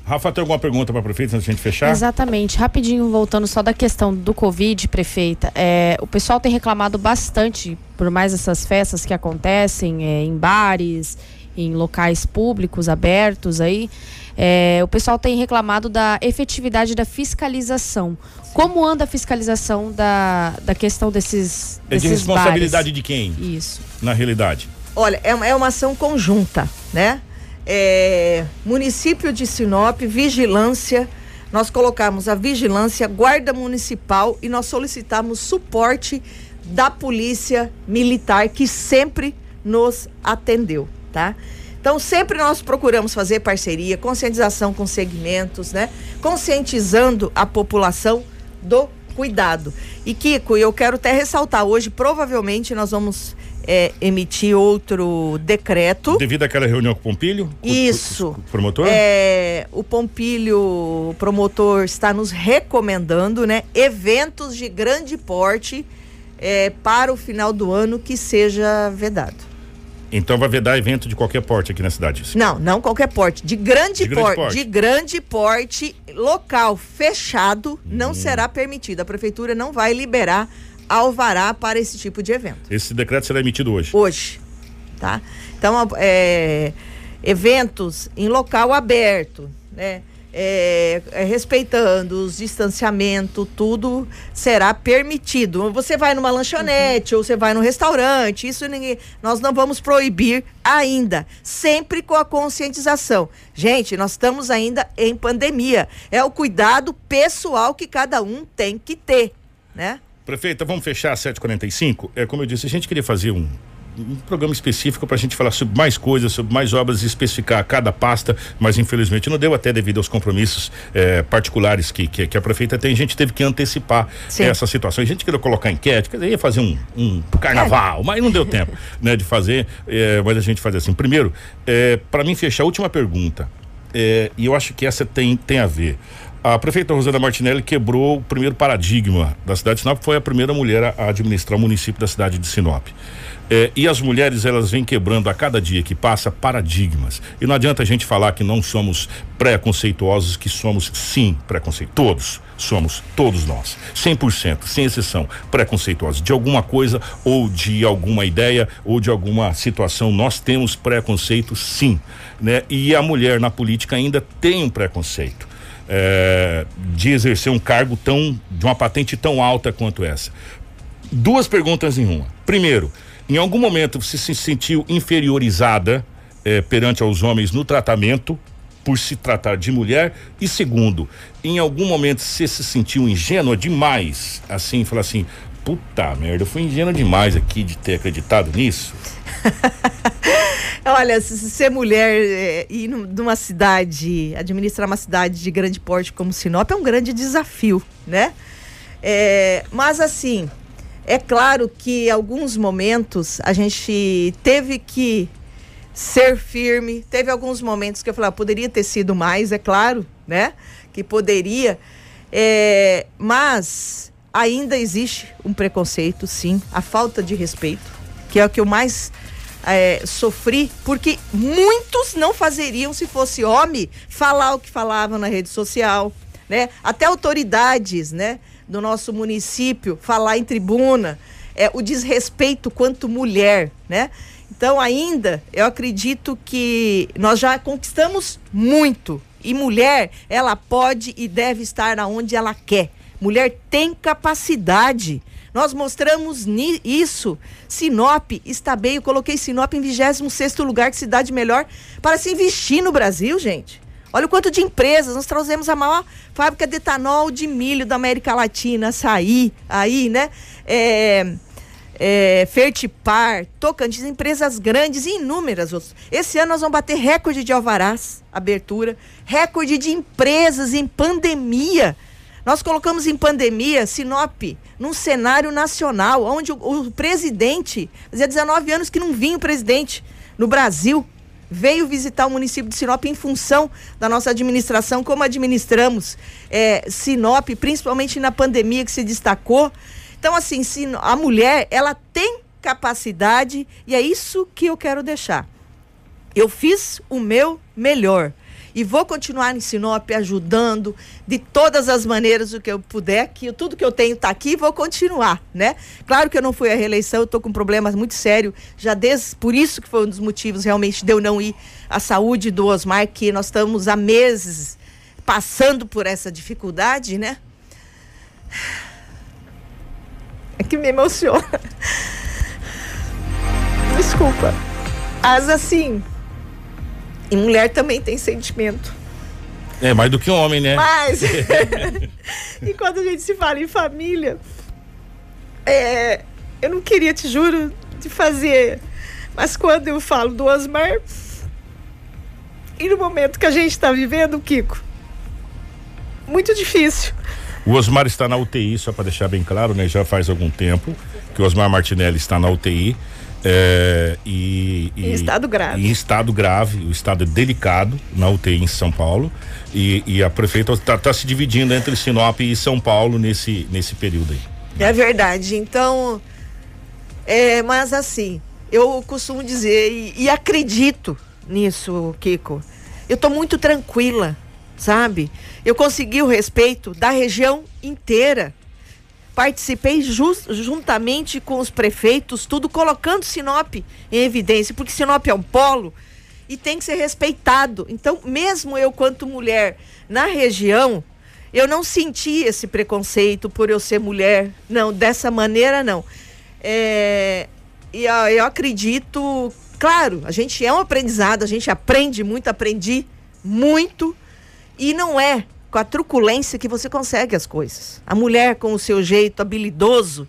[0.07, 1.91] Rafa, tem alguma pergunta para a prefeita antes de a gente fechar?
[1.91, 2.59] Exatamente.
[2.59, 5.51] Rapidinho, voltando só da questão do Covid, prefeita.
[5.55, 11.17] É, o pessoal tem reclamado bastante por mais essas festas que acontecem é, em bares,
[11.57, 13.89] em locais públicos abertos aí.
[14.37, 18.19] É, o pessoal tem reclamado da efetividade da fiscalização.
[18.53, 22.93] Como anda a fiscalização da, da questão desses, é de responsabilidade bares?
[22.93, 23.35] de quem?
[23.39, 23.81] Isso.
[24.03, 24.69] Na realidade.
[24.95, 27.21] Olha, é uma, é uma ação conjunta, né?
[27.67, 31.09] É, município de Sinop, vigilância.
[31.53, 36.23] Nós colocamos a vigilância, guarda municipal e nós solicitamos suporte
[36.65, 39.35] da polícia militar que sempre
[39.65, 41.37] nos atendeu, tá?
[41.81, 45.91] Então sempre nós procuramos fazer parceria, conscientização com segmentos, né?
[46.21, 48.25] Conscientizando a população
[48.63, 49.73] do cuidado.
[50.05, 53.37] E Kiko, eu quero até ressaltar hoje, provavelmente nós vamos
[53.67, 56.17] é, emitir outro decreto.
[56.19, 57.51] Devido àquela reunião com o Pompilho?
[57.63, 58.29] Isso.
[58.29, 58.87] O, o promotor?
[58.89, 60.59] É, o Pompilho,
[61.11, 63.63] o promotor, está nos recomendando, né?
[63.75, 65.85] Eventos de grande porte
[66.39, 69.55] é, para o final do ano que seja vedado.
[70.13, 72.23] Então vai vedar evento de qualquer porte aqui na cidade?
[72.37, 73.45] Não, não qualquer porte.
[73.45, 77.79] De grande, de grande porte, porte, De grande porte, local fechado, hum.
[77.85, 79.01] não será permitido.
[79.01, 80.49] A prefeitura não vai liberar
[80.89, 82.71] alvará para esse tipo de evento.
[82.71, 83.91] Esse decreto será emitido hoje?
[83.93, 84.41] Hoje,
[84.99, 85.21] tá?
[85.59, 86.73] Então, é,
[87.23, 90.03] eventos em local aberto, né?
[90.37, 95.73] É, é, respeitando os distanciamento, tudo será permitido.
[95.73, 97.19] Você vai numa lanchonete uhum.
[97.19, 102.25] ou você vai num restaurante, isso ninguém, nós não vamos proibir ainda, sempre com a
[102.25, 103.29] conscientização.
[103.55, 105.89] Gente, nós estamos ainda em pandemia.
[106.11, 109.33] É o cuidado pessoal que cada um tem que ter,
[109.73, 110.01] né?
[110.25, 112.11] Prefeita, vamos fechar às 7h45?
[112.17, 113.47] É, como eu disse, a gente queria fazer um,
[113.99, 117.63] um programa específico para a gente falar sobre mais coisas, sobre mais obras e especificar
[117.67, 122.39] cada pasta, mas infelizmente não deu até devido aos compromissos eh, particulares que, que, que,
[122.39, 122.95] a prefeita tem.
[122.95, 124.45] A gente teve que antecipar Sim.
[124.45, 125.05] essa situação.
[125.05, 128.47] A gente queria colocar enquete, quer dizer, ia fazer um, um carnaval, mas não deu
[128.47, 128.73] tempo
[129.03, 129.67] né, de fazer.
[129.87, 130.95] Eh, mas a gente fazer assim.
[130.95, 131.35] Primeiro,
[131.67, 133.47] eh, para mim fechar, a última pergunta.
[133.95, 135.99] e eu acho que essa tem, tem a ver
[136.47, 140.53] A prefeita Rosana Martinelli quebrou o primeiro paradigma da cidade de Sinop, foi a primeira
[140.53, 142.89] mulher a administrar o município da cidade de Sinop.
[143.49, 147.23] É, e as mulheres, elas vêm quebrando a cada dia que passa paradigmas.
[147.41, 151.95] E não adianta a gente falar que não somos preconceituosos, que somos sim preconceituosos.
[151.95, 156.21] Todos somos, todos nós, 100%, sem exceção, preconceituosos.
[156.21, 161.99] De alguma coisa, ou de alguma ideia, ou de alguma situação, nós temos preconceito sim.
[162.39, 162.65] Né?
[162.69, 165.54] E a mulher na política ainda tem um preconceito.
[165.87, 166.65] É,
[166.95, 170.31] de exercer um cargo tão, de uma patente tão alta quanto essa.
[171.13, 172.27] Duas perguntas em uma.
[172.47, 172.91] Primeiro,
[173.29, 176.05] em algum momento você se sentiu inferiorizada
[176.45, 178.39] eh, perante aos homens no tratamento
[178.85, 180.15] por se tratar de mulher?
[180.41, 181.09] E segundo,
[181.43, 185.25] em algum momento você se sentiu ingênua demais, assim, falar assim,
[185.65, 188.95] puta merda, eu fui ingênua demais aqui de ter acreditado nisso?
[190.85, 196.33] Olha, se ser mulher é, e numa cidade, administrar uma cidade de grande porte como
[196.33, 198.35] Sinop é um grande desafio, né?
[199.03, 200.49] É, mas assim,
[201.07, 205.29] é claro que em alguns momentos a gente teve que
[205.95, 207.05] ser firme.
[207.09, 210.53] Teve alguns momentos que eu falei, ah, poderia ter sido mais, é claro, né?
[210.93, 211.79] Que poderia.
[212.33, 217.91] É, mas ainda existe um preconceito, sim, a falta de respeito,
[218.29, 219.11] que é o que eu mais
[219.65, 225.49] é, sofri, porque muitos não fazeriam se fosse homem falar o que falavam na rede
[225.49, 226.13] social,
[226.49, 226.69] né?
[226.83, 228.41] Até autoridades, né?
[228.69, 231.19] do nosso município falar em tribuna,
[231.55, 234.11] é, o desrespeito quanto mulher, né?
[234.51, 239.21] Então, ainda, eu acredito que nós já conquistamos muito.
[239.43, 242.91] E mulher, ela pode e deve estar onde ela quer.
[243.21, 245.23] Mulher tem capacidade.
[245.53, 246.47] Nós mostramos
[246.85, 247.39] isso.
[247.69, 248.97] Sinop está bem.
[248.97, 251.65] Eu coloquei Sinop em 26 lugar de cidade melhor
[252.03, 253.81] para se investir no Brasil, gente.
[254.13, 255.15] Olha o quanto de empresas.
[255.15, 256.05] Nós trouxemos a maior
[256.35, 260.31] fábrica de etanol de milho da América Latina, açaí, aí, né?
[260.67, 261.35] É,
[261.99, 265.95] é, Fertipar, Tocantins, empresas grandes e inúmeras.
[266.11, 271.97] Esse ano nós vamos bater recorde de alvarás, abertura, recorde de empresas em pandemia.
[272.45, 274.43] Nós colocamos em pandemia Sinop
[274.79, 280.05] num cenário nacional, onde o, o presidente, fazia 19 anos que não vinha o presidente
[280.37, 281.07] no Brasil,
[281.51, 286.19] veio visitar o município de Sinop em função da nossa administração, como administramos
[286.51, 289.73] é, Sinop, principalmente na pandemia que se destacou.
[290.19, 290.63] Então, assim,
[291.01, 295.47] a mulher, ela tem capacidade e é isso que eu quero deixar.
[296.35, 298.33] Eu fiz o meu melhor
[298.75, 300.97] e vou continuar em Sinop ajudando
[301.27, 304.51] de todas as maneiras o que eu puder, que tudo que eu tenho está aqui
[304.51, 305.77] e vou continuar, né?
[306.07, 309.37] Claro que eu não fui à reeleição, eu estou com problemas muito sérios, já desde,
[309.37, 311.55] por isso que foi um dos motivos realmente de eu não ir
[311.89, 314.77] à saúde do Osmar, que nós estamos há meses
[315.25, 317.39] passando por essa dificuldade, né?
[320.59, 321.61] É que me emociona.
[323.97, 324.53] Desculpa.
[325.23, 326.03] Mas assim,
[327.31, 328.93] e mulher também tem sentimento.
[329.83, 330.77] É, mais do que homem, né?
[330.77, 331.23] Mas.
[332.63, 334.39] e quando a gente se fala em família,
[335.67, 336.23] é,
[336.63, 338.81] eu não queria, te juro, de fazer.
[339.35, 340.99] Mas quando eu falo do Osmar,
[342.79, 344.83] e no momento que a gente está vivendo, Kiko,
[346.27, 347.13] muito difícil.
[347.67, 349.89] O Osmar está na UTI, só para deixar bem claro, né?
[349.89, 350.95] Já faz algum tempo
[351.35, 352.97] que o Osmar Martinelli está na UTI.
[353.45, 355.87] É, e, e, em estado grave.
[355.87, 359.31] Em estado grave, o estado é delicado na UTI em São Paulo.
[359.75, 363.95] E, e a prefeita está tá se dividindo entre Sinop e São Paulo nesse, nesse
[363.95, 364.41] período aí.
[364.79, 365.57] É verdade.
[365.57, 366.23] Então,
[367.27, 368.41] é, mas assim,
[368.73, 371.17] eu costumo dizer e, e acredito
[371.47, 372.63] nisso, Kiko.
[373.09, 374.37] Eu estou muito tranquila,
[374.77, 375.31] sabe?
[375.65, 378.55] Eu consegui o respeito da região inteira
[379.35, 383.85] participei just, juntamente com os prefeitos, tudo colocando Sinop em
[384.19, 385.93] evidência, porque Sinop é um polo
[386.49, 387.87] e tem que ser respeitado.
[387.89, 389.77] Então, mesmo eu, quanto mulher
[390.09, 391.03] na região,
[391.53, 394.51] eu não senti esse preconceito por eu ser mulher.
[394.69, 396.05] Não, dessa maneira não.
[396.61, 397.49] É,
[397.93, 403.07] e eu, eu acredito, claro, a gente é um aprendizado, a gente aprende muito, aprendi
[403.43, 404.17] muito.
[404.79, 408.01] E não é com a truculência que você consegue as coisas.
[408.07, 410.29] A mulher, com o seu jeito habilidoso,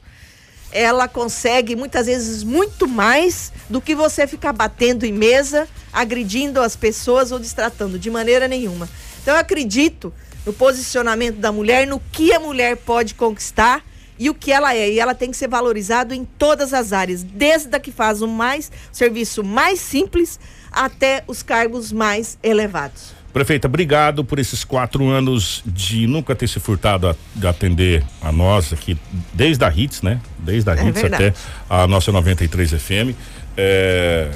[0.71, 6.75] ela consegue muitas vezes muito mais do que você ficar batendo em mesa, agredindo as
[6.75, 8.89] pessoas ou distratando, de maneira nenhuma.
[9.21, 10.11] Então eu acredito
[10.47, 13.85] no posicionamento da mulher, no que a mulher pode conquistar
[14.17, 14.89] e o que ela é.
[14.89, 18.27] E ela tem que ser valorizado em todas as áreas, desde a que faz o
[18.27, 20.39] mais o serviço mais simples
[20.71, 23.14] até os cargos mais elevados.
[23.35, 28.31] Prefeita, obrigado por esses quatro anos de nunca ter se furtado a, de atender a
[28.31, 28.97] nós aqui,
[29.33, 30.21] desde a Hits, né?
[30.39, 31.25] Desde a É Hits verdade.
[31.25, 31.33] até
[31.69, 33.13] a nossa 93 FM.
[33.57, 34.31] É,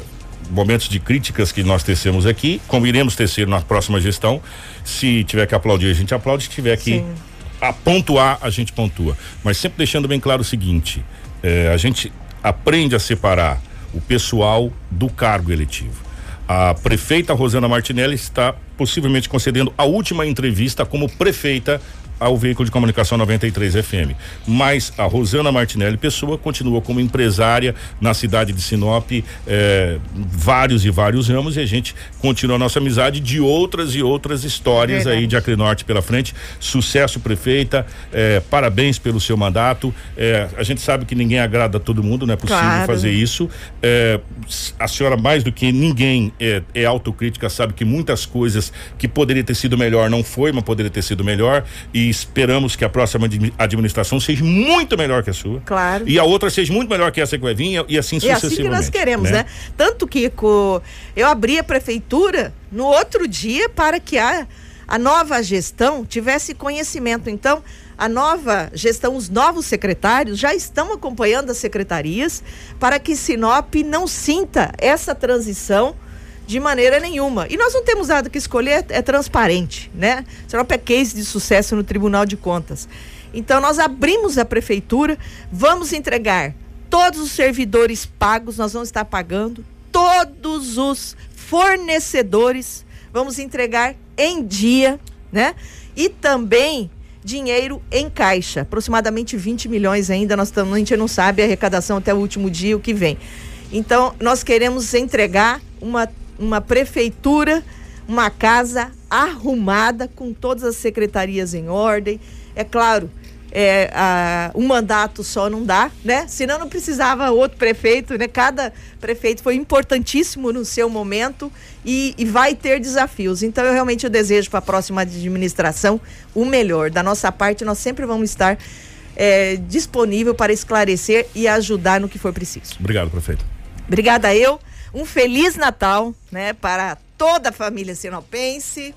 [0.50, 4.42] momentos de críticas que nós tecemos aqui, como iremos tecer na próxima gestão.
[4.84, 6.44] Se tiver que aplaudir, a gente aplaude.
[6.44, 7.14] Se tiver que Sim.
[7.62, 9.18] a pontuar, a gente pontua.
[9.46, 11.02] Mas sempre deixando bem claro o seguinte:
[11.42, 12.12] é, a gente
[12.44, 13.62] aprende a separar
[13.94, 16.09] o pessoal do cargo eletivo.
[16.52, 21.80] A prefeita Rosana Martinelli está possivelmente concedendo a última entrevista como prefeita
[22.20, 24.12] ao veículo de comunicação 93 FM.
[24.48, 29.10] Mas a Rosana Martinelli Pessoa continua como empresária na cidade de Sinop,
[29.48, 34.02] eh, vários e vários ramos, e a gente continua a nossa amizade de outras e
[34.04, 35.18] outras histórias Verdade.
[35.24, 36.34] aí de Acrenorte pela frente.
[36.60, 37.86] Sucesso, prefeita.
[38.12, 39.94] eh, parabéns pelo seu mandato.
[40.18, 42.86] Eh, a gente sabe que ninguém agrada a todo mundo, não é possível Claro.
[42.88, 43.50] fazer isso.
[43.82, 44.20] Eh,
[44.80, 49.44] a senhora, mais do que ninguém, é, é autocrítica, sabe que muitas coisas que poderia
[49.44, 51.64] ter sido melhor não foi, mas poderia ter sido melhor.
[51.94, 55.62] E esperamos que a próxima admi- administração seja muito melhor que a sua.
[55.66, 56.08] Claro.
[56.08, 58.46] E a outra seja muito melhor que essa que vai vir e assim É sucessivamente.
[58.54, 59.46] assim que nós queremos, né?
[59.78, 60.82] Tanto que co-
[61.16, 64.48] eu abri a prefeitura no outro dia para que a,
[64.88, 67.30] a nova gestão tivesse conhecimento.
[67.30, 67.64] Então,
[67.98, 72.42] a nova gestão, os novos secretários já estão acompanhando as secretarias
[72.80, 75.94] para que Sinop não sinta essa transição
[76.50, 77.46] de maneira nenhuma.
[77.48, 80.26] E nós não temos nada que escolher, é transparente, né?
[80.48, 82.90] Sinop é case de sucesso no Tribunal de Contas.
[83.32, 85.16] Então nós abrimos a prefeitura,
[85.52, 86.56] vamos entregar
[86.90, 95.00] todos os servidores pagos, nós vamos estar pagando todos os fornecedores, vamos entregar em dia,
[95.32, 95.54] né?
[95.96, 96.90] E também
[97.24, 101.98] dinheiro em caixa, aproximadamente 20 milhões ainda, nós estamos, a gente não sabe a arrecadação
[101.98, 103.20] até o último dia o que vem.
[103.72, 106.10] Então, nós queremos entregar uma,
[106.40, 107.64] uma prefeitura,
[108.08, 112.20] uma casa arrumada, com todas as secretarias em ordem.
[112.56, 113.10] É claro,
[113.52, 116.26] é, a, um mandato só não dá, né?
[116.28, 118.28] Senão não precisava outro prefeito, né?
[118.28, 121.52] Cada prefeito foi importantíssimo no seu momento
[121.84, 123.42] e, e vai ter desafios.
[123.44, 126.00] Então, eu realmente eu desejo para a próxima administração
[126.34, 126.90] o melhor.
[126.90, 128.58] Da nossa parte, nós sempre vamos estar
[129.16, 132.76] é, disponível para esclarecer e ajudar no que for preciso.
[132.80, 133.46] Obrigado, prefeito.
[133.88, 134.60] Obrigada eu.
[134.94, 138.96] Um feliz Natal, né, para toda a família sinopense.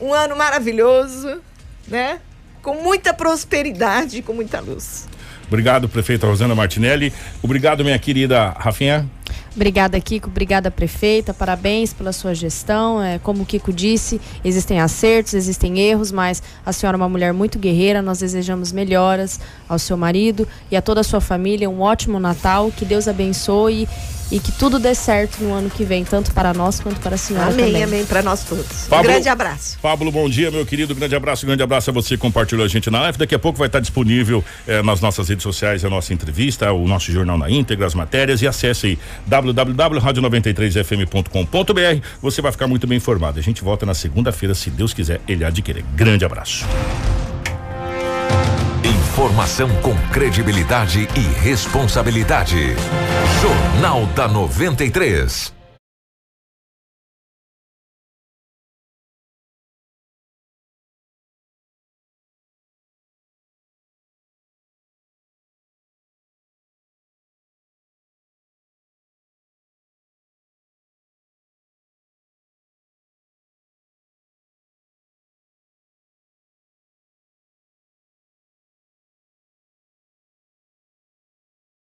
[0.00, 1.40] Um ano maravilhoso,
[1.86, 2.20] né?
[2.62, 5.08] Com muita prosperidade, e com muita luz.
[5.46, 7.12] Obrigado, prefeita Rosana Martinelli.
[7.42, 9.08] Obrigado, minha querida Rafinha.
[9.56, 10.28] Obrigada, Kiko.
[10.28, 11.32] Obrigada, prefeita.
[11.32, 13.02] Parabéns pela sua gestão.
[13.02, 17.32] É, como o Kiko disse, existem acertos, existem erros, mas a senhora é uma mulher
[17.32, 18.02] muito guerreira.
[18.02, 21.68] Nós desejamos melhoras ao seu marido e a toda a sua família.
[21.68, 22.70] Um ótimo Natal.
[22.70, 23.88] Que Deus abençoe
[24.30, 27.18] e que tudo dê certo no ano que vem, tanto para nós quanto para a
[27.18, 27.82] senhora Amém, também.
[27.82, 28.86] amém para nós todos.
[28.86, 29.76] Um Pablo- grande abraço.
[29.80, 30.94] Pablo, bom dia, meu querido.
[30.94, 33.18] Grande abraço, grande abraço a você que compartilhou a gente na live.
[33.18, 36.86] Daqui a pouco vai estar disponível eh, nas nossas redes sociais a nossa entrevista, o
[36.86, 42.06] nosso jornal na íntegra, as matérias e acesse aí www.radio93fm.com.br.
[42.22, 43.38] Você vai ficar muito bem informado.
[43.38, 45.84] A gente volta na segunda-feira, se Deus quiser, ele querer.
[45.94, 46.66] Grande abraço.
[48.84, 52.74] Informação com credibilidade e responsabilidade.
[53.40, 55.57] Jornal da 93.